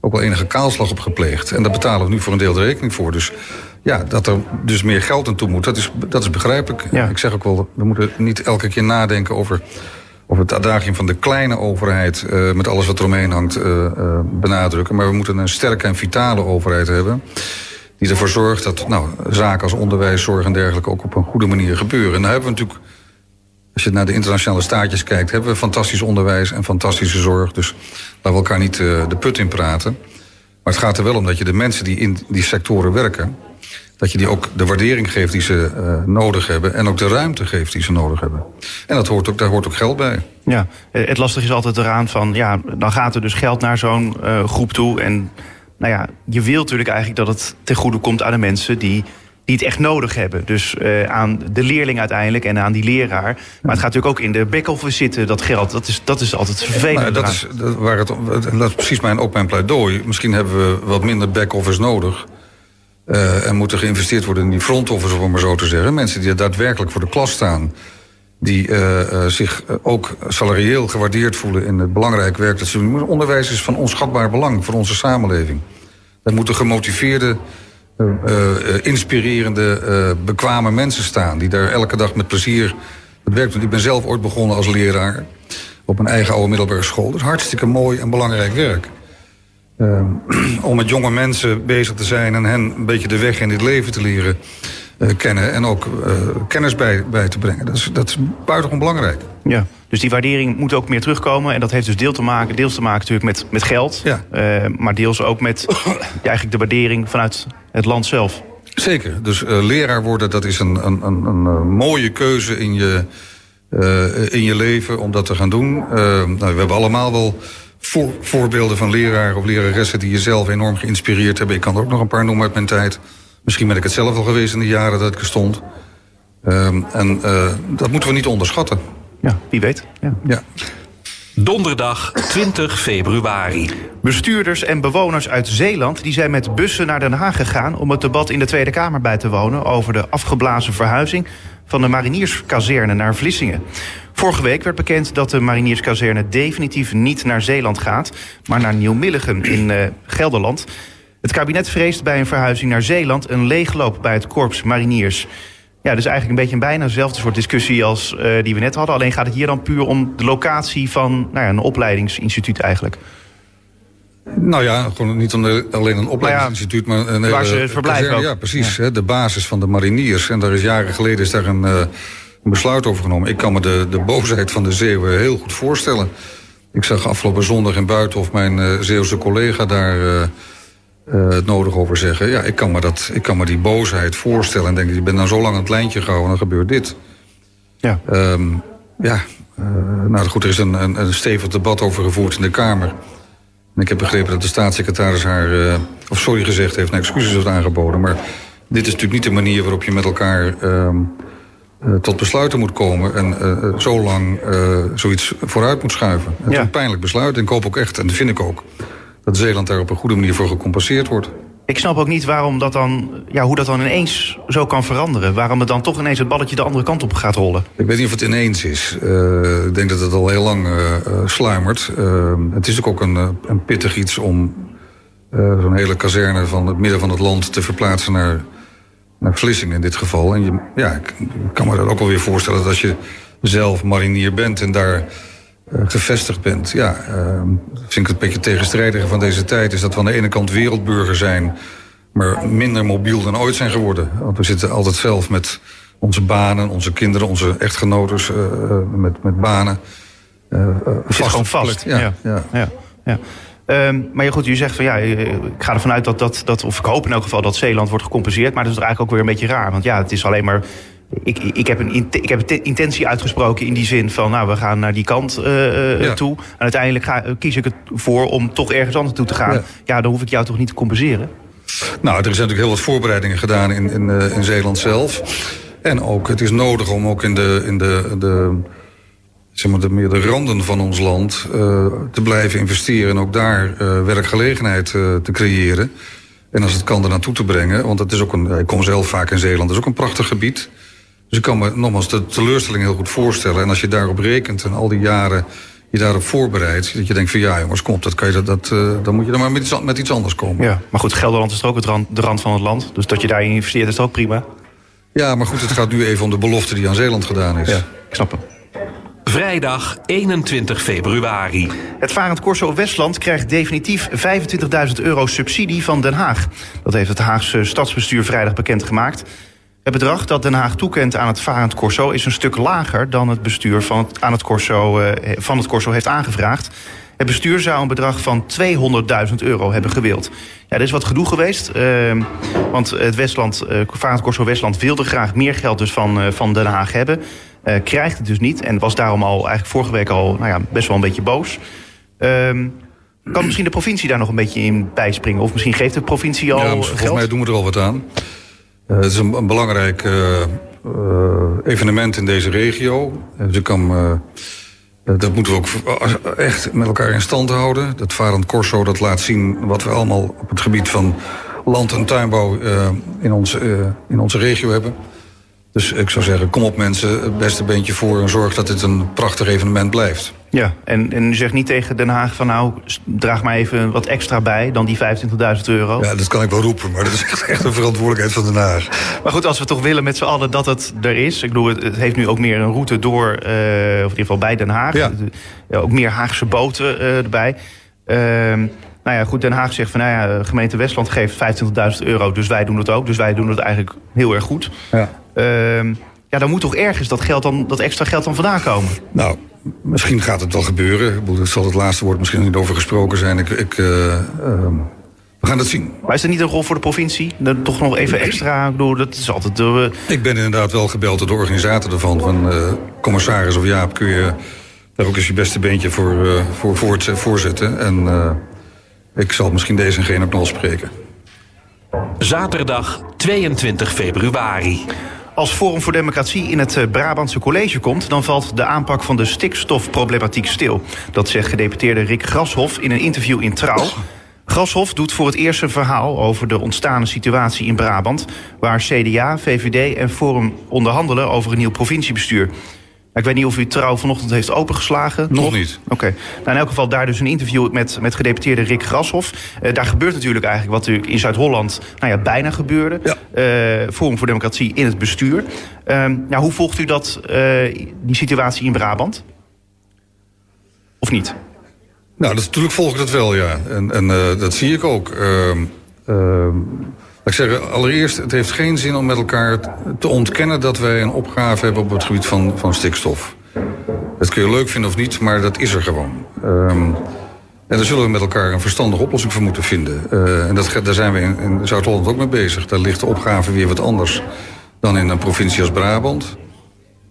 [0.00, 1.50] ook wel enige kaalslag op gepleegd.
[1.50, 3.12] En daar betalen we nu voor een deel de rekening voor.
[3.12, 3.32] Dus
[3.82, 6.84] ja, dat er dus meer geld aan toe moet, dat is, dat is begrijpelijk.
[6.90, 7.08] Ja.
[7.08, 9.62] Ik zeg ook wel, we moeten niet elke keer nadenken over,
[10.26, 12.26] over het adagium van de kleine overheid...
[12.30, 14.94] Uh, met alles wat eromheen hangt, uh, uh, benadrukken.
[14.94, 17.22] Maar we moeten een sterke en vitale overheid hebben...
[17.98, 20.90] die ervoor zorgt dat nou, zaken als onderwijs, zorg en dergelijke...
[20.90, 22.14] ook op een goede manier gebeuren.
[22.14, 22.86] En daar hebben we natuurlijk
[23.74, 25.30] als je naar de internationale staatjes kijkt...
[25.30, 27.52] hebben we fantastisch onderwijs en fantastische zorg.
[27.52, 27.74] Dus
[28.14, 29.98] laten we elkaar niet de put in praten.
[30.62, 33.36] Maar het gaat er wel om dat je de mensen die in die sectoren werken...
[34.02, 36.74] dat je die ook de waardering geeft die ze uh, nodig hebben...
[36.74, 38.42] en ook de ruimte geeft die ze nodig hebben.
[38.86, 40.18] En dat hoort ook, daar hoort ook geld bij.
[40.44, 42.34] Ja, het lastige is altijd eraan van...
[42.34, 45.00] ja, dan gaat er dus geld naar zo'n uh, groep toe...
[45.00, 45.30] en
[45.78, 48.78] nou ja, je wilt natuurlijk eigenlijk dat het ten goede komt aan de mensen...
[48.78, 49.04] die
[49.44, 50.42] die het echt nodig hebben.
[50.44, 53.22] Dus uh, aan de leerling uiteindelijk en aan die leraar.
[53.22, 55.70] Maar het gaat natuurlijk ook in de back-office zitten, dat geld.
[55.70, 56.98] Dat is, dat is altijd vervelend.
[56.98, 58.08] Nou, dat, is, dat, waar het,
[58.52, 60.02] dat is precies mijn, ook mijn pleidooi.
[60.04, 62.26] Misschien hebben we wat minder back-office nodig.
[63.44, 65.94] En moet er geïnvesteerd worden in die front office, om maar zo te zeggen.
[65.94, 67.74] Mensen die daadwerkelijk voor de klas staan.
[68.40, 73.02] Die uh, zich ook salarieel gewaardeerd voelen in het belangrijk werk dat ze doen.
[73.02, 75.60] Onderwijs is van onschatbaar belang voor onze samenleving.
[76.22, 77.36] Dat moeten gemotiveerde
[78.82, 81.38] inspirerende, bekwame mensen staan...
[81.38, 82.74] die daar elke dag met plezier
[83.24, 83.62] het werk doen.
[83.62, 85.24] Ik ben zelf ooit begonnen als leraar
[85.84, 87.14] op mijn eigen oude middelbare school.
[87.14, 88.88] Is hartstikke mooi en belangrijk werk.
[89.78, 90.00] Uh,
[90.70, 93.62] om met jonge mensen bezig te zijn en hen een beetje de weg in dit
[93.62, 94.36] leven te leren
[94.98, 95.52] uh, kennen...
[95.52, 96.12] en ook uh,
[96.48, 97.66] kennis bij, bij te brengen.
[97.66, 99.20] Dat is, dat is buitengewoon belangrijk.
[99.44, 101.54] Ja, dus die waardering moet ook meer terugkomen.
[101.54, 104.00] En dat heeft dus deel te maken, deels te maken natuurlijk met, met geld.
[104.04, 104.24] Ja.
[104.32, 108.42] Uh, maar deels ook met ja, eigenlijk de waardering vanuit het land zelf.
[108.64, 109.22] Zeker.
[109.22, 113.04] Dus uh, leraar worden, dat is een, een, een, een mooie keuze in je,
[113.70, 115.74] uh, in je leven om dat te gaan doen.
[115.88, 117.38] nou, we hebben allemaal wel
[117.82, 119.98] voor, voorbeelden van leraren of leraressen...
[119.98, 121.56] die jezelf enorm geïnspireerd hebben.
[121.56, 122.98] Ik kan er ook nog een paar noemen uit mijn tijd.
[123.42, 125.62] Misschien ben ik het zelf al geweest in de jaren dat ik er stond.
[126.48, 127.20] Um, en
[127.68, 128.78] dat moeten we niet onderschatten.
[129.20, 129.86] Ja, wie weet.
[130.00, 130.14] Ja.
[130.24, 130.42] ja.
[131.34, 133.70] Donderdag 20 februari.
[134.02, 138.00] Bestuurders en bewoners uit Zeeland die zijn met bussen naar Den Haag gegaan om het
[138.00, 141.26] debat in de Tweede Kamer bij te wonen over de afgeblazen verhuizing
[141.66, 143.62] van de marinierskazerne naar Vlissingen.
[144.12, 148.12] Vorige week werd bekend dat de marinierskazerne definitief niet naar Zeeland gaat,
[148.48, 150.66] maar naar Nieuw-Milligen in uh, Gelderland.
[151.20, 155.26] Het kabinet vreest bij een verhuizing naar Zeeland een leegloop bij het korps mariniers.
[155.82, 158.74] Ja, dus eigenlijk een beetje een bijna dezelfde soort discussie als uh, die we net
[158.74, 158.94] hadden.
[158.94, 162.98] Alleen gaat het hier dan puur om de locatie van nou ja, een opleidingsinstituut eigenlijk.
[164.34, 165.32] Nou ja, gewoon niet
[165.70, 168.76] alleen een opleidingsinstituut, maar een Waar ze verblijven Ja, precies.
[168.76, 168.90] Ja.
[168.90, 170.30] de basis van de mariniers.
[170.30, 171.78] En daar is jaren geleden is daar een, uh,
[172.44, 173.28] een besluit over genomen.
[173.28, 176.08] Ik kan me de, de boosheid van de Zeeuwen heel goed voorstellen.
[176.72, 180.28] Ik zag afgelopen zondag in Buitenhof mijn uh, Zeeuwse collega daar...
[181.08, 182.28] Uh, uh, het nodig over zeggen.
[182.28, 185.16] Ja, ik kan, me dat, ik kan me die boosheid voorstellen en denk, je bent
[185.16, 186.96] nou zo lang aan het lijntje gehouden, dan gebeurt dit.
[187.76, 188.00] Ja.
[188.12, 188.62] Um,
[188.98, 189.20] ja,
[189.58, 189.66] uh,
[190.08, 192.88] nou goed, er is een, een, een, stevig debat over gevoerd in de Kamer.
[193.74, 195.74] En ik heb begrepen dat de staatssecretaris haar, uh,
[196.08, 198.00] of sorry gezegd heeft en excuses heeft aangeboden.
[198.00, 198.16] Maar
[198.68, 201.12] dit is natuurlijk niet de manier waarop je met elkaar um,
[202.00, 203.14] tot besluiten moet komen.
[203.14, 204.40] En zo lang
[204.94, 206.34] zoiets vooruit moet schuiven.
[206.42, 206.58] Het ja.
[206.58, 208.64] is een pijnlijk besluit en ik hoop ook echt, en dat vind ik ook
[209.24, 211.30] dat Zeeland daar op een goede manier voor gecompenseerd wordt.
[211.66, 215.34] Ik snap ook niet waarom dat dan, ja, hoe dat dan ineens zo kan veranderen.
[215.34, 217.64] Waarom het dan toch ineens het balletje de andere kant op gaat rollen.
[217.76, 218.98] Ik weet niet of het ineens is.
[219.02, 221.92] Uh, ik denk dat het al heel lang uh, sluimert.
[221.98, 224.54] Uh, het is ook een, een pittig iets om
[225.32, 228.44] zo'n hele kazerne van het midden van het land te verplaatsen naar,
[229.18, 230.34] naar Vlissingen in dit geval.
[230.34, 232.94] En je, ja, ik kan me dat ook wel weer voorstellen dat als je
[233.42, 235.04] zelf marinier bent en daar
[235.72, 236.70] gevestigd bent.
[236.70, 236.94] Ja,
[237.74, 239.72] vind ik het een beetje tegenstrijdige van deze tijd...
[239.72, 241.56] is dat we aan de ene kant wereldburger zijn...
[242.12, 244.10] maar minder mobiel dan ooit zijn geworden.
[244.20, 245.60] Want we zitten altijd zelf met
[245.98, 248.30] onze banen, onze kinderen, onze echtgenotes...
[248.30, 248.36] Uh,
[248.94, 249.78] met, met banen.
[250.50, 250.66] Uh,
[251.06, 251.84] vast gewoon vast.
[251.84, 252.12] Ja, ja.
[252.22, 252.42] ja.
[252.52, 252.68] ja,
[253.04, 253.18] ja.
[253.66, 256.64] Um, maar ja, goed, u zegt van ja, ik ga ervan uit dat, dat, dat,
[256.64, 258.54] of ik hoop in elk geval dat Zeeland wordt gecompenseerd.
[258.54, 259.70] Maar dat is eigenlijk ook weer een beetje raar.
[259.70, 260.62] Want ja, het is alleen maar
[261.22, 264.30] ik, ik, heb een, ik heb een intentie uitgesproken in die zin van...
[264.30, 266.36] nou, we gaan naar die kant uh, toe.
[266.36, 269.62] En uiteindelijk ga, kies ik het voor om toch ergens anders toe te gaan.
[269.84, 270.00] Ja.
[270.00, 271.30] dan hoef ik jou toch niet te compenseren?
[272.00, 275.22] Nou, er zijn natuurlijk heel wat voorbereidingen gedaan in, in, uh, in Zeeland zelf.
[275.82, 278.60] En ook, het is nodig om ook in de, in de, de,
[279.52, 281.46] zeg maar de, meer de randen van ons land...
[282.12, 284.86] te blijven investeren en ook daar werkgelegenheid
[285.22, 285.92] te creëren...
[286.50, 288.82] En als het kan er naartoe te brengen, want het is ook een, ik kom
[288.82, 290.68] zelf vaak in Zeeland, het is ook een prachtig gebied.
[291.32, 293.62] Dus ik kan me nogmaals de teleurstelling heel goed voorstellen.
[293.62, 295.44] En als je daarop rekent en al die jaren
[295.90, 296.94] je daarop voorbereidt...
[296.94, 299.14] dat je denkt van ja jongens, kom op, dat kan je, dat, dat, uh, dan
[299.14, 300.64] moet je dan maar met iets, met iets anders komen.
[300.64, 302.90] Ja, maar goed, Gelderland is ook het rand, de rand van het land.
[302.94, 304.44] Dus dat je daarin investeert is ook prima.
[305.12, 307.68] Ja, maar goed, het gaat nu even om de belofte die aan Zeeland gedaan is.
[307.68, 307.76] Ja,
[308.08, 308.40] ik snap hem.
[309.24, 311.70] Vrijdag 21 februari.
[311.98, 316.48] Het Varend Corso Westland krijgt definitief 25.000 euro subsidie van Den Haag.
[316.82, 319.22] Dat heeft het Haagse stadsbestuur vrijdag bekendgemaakt.
[319.82, 323.28] Het bedrag dat Den Haag toekent aan het varend Corso is een stuk lager dan
[323.28, 326.70] het bestuur van het, aan het Corso, uh, van het Corso heeft aangevraagd.
[327.16, 328.44] Het bestuur zou een bedrag van
[329.28, 330.30] 200.000 euro hebben gewild.
[330.68, 331.70] Ja, er is wat gedoe geweest.
[331.76, 332.24] Uh,
[332.70, 336.52] want het Westland, uh, Varend Corso Westland wilde graag meer geld dus van, uh, van
[336.52, 337.20] Den Haag hebben.
[337.84, 338.62] krijgt het dus niet.
[338.62, 341.58] En was daarom al eigenlijk vorige week al nou ja, best wel een beetje boos.
[342.18, 342.68] Ehm,
[343.32, 345.42] kan misschien de provincie daar nog een beetje in bijspringen?
[345.42, 347.76] Of misschien geeft de provincie al ja, volgens Volgens mij doen we er al wat
[347.76, 348.02] aan.
[348.86, 350.40] Eh, het is een, belangrijk uh,
[351.64, 353.22] evenement in deze regio.
[353.38, 353.88] Dus kan,
[355.04, 355.66] dat moeten we ook
[356.36, 357.96] echt met elkaar in stand houden.
[357.96, 361.14] Dat Varend Corso dat laat zien wat we allemaal op het gebied van
[361.64, 362.58] land- en tuinbouw
[363.20, 363.32] in,
[364.08, 364.94] in onze regio hebben.
[365.72, 368.20] Dus ik zou zeggen, kom op mensen, het beste beentje voor...
[368.20, 370.32] en zorg dat dit een prachtig evenement blijft.
[370.50, 372.46] Ja, en, en u zegt niet tegen Den Haag van...
[372.46, 372.72] nou,
[373.04, 375.02] draag maar even wat extra bij dan die 25.000
[375.64, 376.02] euro.
[376.02, 378.88] Ja, dat kan ik wel roepen, maar dat is echt een verantwoordelijkheid van Den Haag.
[379.22, 381.42] Maar goed, als we toch willen met z'n allen dat het er is...
[381.42, 384.38] ik bedoel, het heeft nu ook meer een route door, uh, of in ieder geval
[384.38, 384.94] bij Den Haag.
[384.94, 385.10] Ja.
[385.70, 387.56] ook meer Haagse boten uh, erbij...
[388.06, 388.68] Uh,
[389.04, 391.34] nou ja, goed, Den Haag zegt van nou ja, gemeente Westland geeft
[392.00, 393.06] 25.000 euro, dus wij doen het ook.
[393.06, 394.70] Dus wij doen het eigenlijk heel erg goed.
[394.90, 395.08] Ja.
[395.34, 395.94] Uh,
[396.28, 398.90] ja, dan moet toch ergens dat, geld dan, dat extra geld dan vandaan komen?
[399.10, 399.36] Nou,
[399.82, 401.22] misschien gaat het wel gebeuren.
[401.38, 403.38] Het zal het laatste woord misschien niet over gesproken zijn.
[403.38, 404.16] Ik, ik, uh, uh,
[405.40, 405.92] we gaan het zien.
[406.06, 407.32] Maar is er niet een rol voor de provincie?
[407.38, 408.66] Dan toch nog even extra?
[408.66, 409.58] Ik bedoel, dat is altijd...
[409.58, 409.84] Uh...
[410.08, 412.20] Ik ben inderdaad wel gebeld door de organisator ervan.
[412.20, 412.52] Van
[413.00, 414.32] commissaris of Jaap, kun je
[414.94, 417.78] daar ook eens je beste beentje voor, voor, voor voorzetten.
[417.78, 418.08] En
[419.14, 420.90] ik zal misschien deze en geen ook nog spreken.
[422.18, 424.84] Zaterdag 22 februari.
[425.34, 428.08] Als Forum voor Democratie in het eh, Brabantse college komt...
[428.08, 430.82] dan valt de aanpak van de stikstofproblematiek stil.
[431.12, 433.86] Dat zegt gedeputeerde Rick Grashoff in een interview in Trouw.
[434.44, 438.24] Grashoff doet voor het eerst een verhaal over de ontstane situatie in Brabant...
[438.60, 442.50] waar CDA, VVD en Forum onderhandelen over een nieuw provinciebestuur.
[443.14, 445.28] Ik weet niet of u trouw vanochtend heeft opengeslagen.
[445.30, 445.78] Nog, niet.
[445.88, 446.14] Oké.
[446.36, 449.56] Nou, in elk geval daar dus een interview met, met gedeputeerde Rick Grashoff.
[449.62, 453.00] Uh, daar gebeurt natuurlijk eigenlijk wat natuurlijk in Zuid-Holland nou ja, bijna gebeurde.
[453.04, 453.16] Ja.
[453.82, 455.44] Uh, Forum voor Democratie in het bestuur.
[455.86, 459.24] Uh, nou, hoe volgt u dat, uh, die situatie in Brabant?
[460.98, 461.34] Of niet?
[462.16, 463.60] Nou, dat, natuurlijk volg ik dat wel, ja.
[463.68, 464.06] En, en
[464.38, 465.16] dat zie ik ook.
[467.24, 469.58] Ehm, ehm, ik zeg allereerst, het heeft geen zin om met elkaar
[469.98, 470.60] te ontkennen...
[470.60, 473.34] dat wij een opgave hebben op het gebied van, van stikstof.
[474.18, 476.26] Dat kun je leuk vinden of niet, maar dat is er gewoon.
[476.44, 476.94] Um,
[477.66, 480.06] en daar zullen we met elkaar een verstandige oplossing voor moeten vinden.
[480.10, 482.66] Uh, en dat, daar zijn we in, in Zuid-Holland ook mee bezig.
[482.66, 484.22] Daar ligt de opgave weer wat anders
[484.80, 486.36] dan in een provincie als Brabant.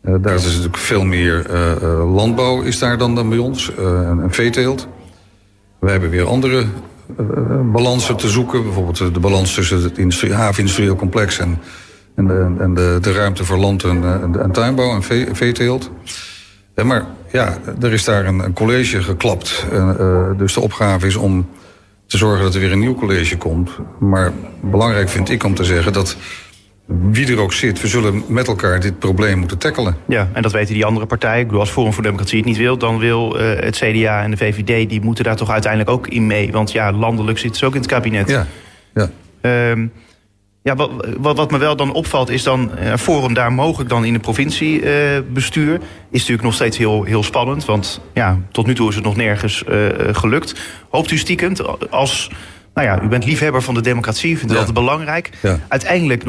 [0.03, 3.75] Uh, daar is natuurlijk veel meer uh, landbouw is daar dan, dan bij ons.
[3.75, 4.87] en, en veeteelt.
[5.79, 6.65] Wij hebben weer andere
[7.71, 8.63] balansen te zoeken.
[8.63, 11.59] Bijvoorbeeld de balans tussen het industrie, havenindustrieel complex en,
[12.15, 14.03] en, de, en de, ruimte voor land en,
[14.41, 15.91] en, tuinbouw en vee, veeteelt.
[16.75, 19.65] Uh, maar ja, er is daar een, een college geklapt.
[20.37, 21.47] Dus de opgave is om
[22.05, 23.69] te zorgen dat er weer een nieuw college komt.
[23.99, 26.15] Maar belangrijk vind ik om te zeggen dat
[26.99, 29.97] wie er ook zit, we zullen met elkaar dit probleem moeten tackelen.
[30.07, 31.39] Ja, en dat weten die andere partijen.
[31.39, 34.31] Ik bedoel, als Forum voor Democratie het niet wil, dan wil uh, het CDA en
[34.31, 34.89] de VVD...
[34.89, 36.51] die moeten daar toch uiteindelijk ook in mee.
[36.51, 38.29] Want ja, landelijk zit ze ook in het kabinet.
[38.29, 38.47] Ja,
[38.93, 39.09] ja.
[39.71, 39.91] Um,
[40.63, 42.71] ja, wat, wat, wat, me wel dan opvalt is dan...
[42.77, 45.73] een forum daar mogelijk dan in het provinciebestuur...
[45.73, 47.65] Uh, is natuurlijk nog steeds heel, heel spannend.
[47.65, 50.55] Want ja, tot nu toe is het nog nergens uh, gelukt.
[50.89, 51.53] Hoopt u stiekem
[51.89, 52.29] als
[52.73, 54.59] nou ja, u bent liefhebber van de democratie, vindt ja.
[54.59, 55.29] dat belangrijk.
[55.41, 55.59] Ja.
[55.67, 56.23] Uiteindelijk,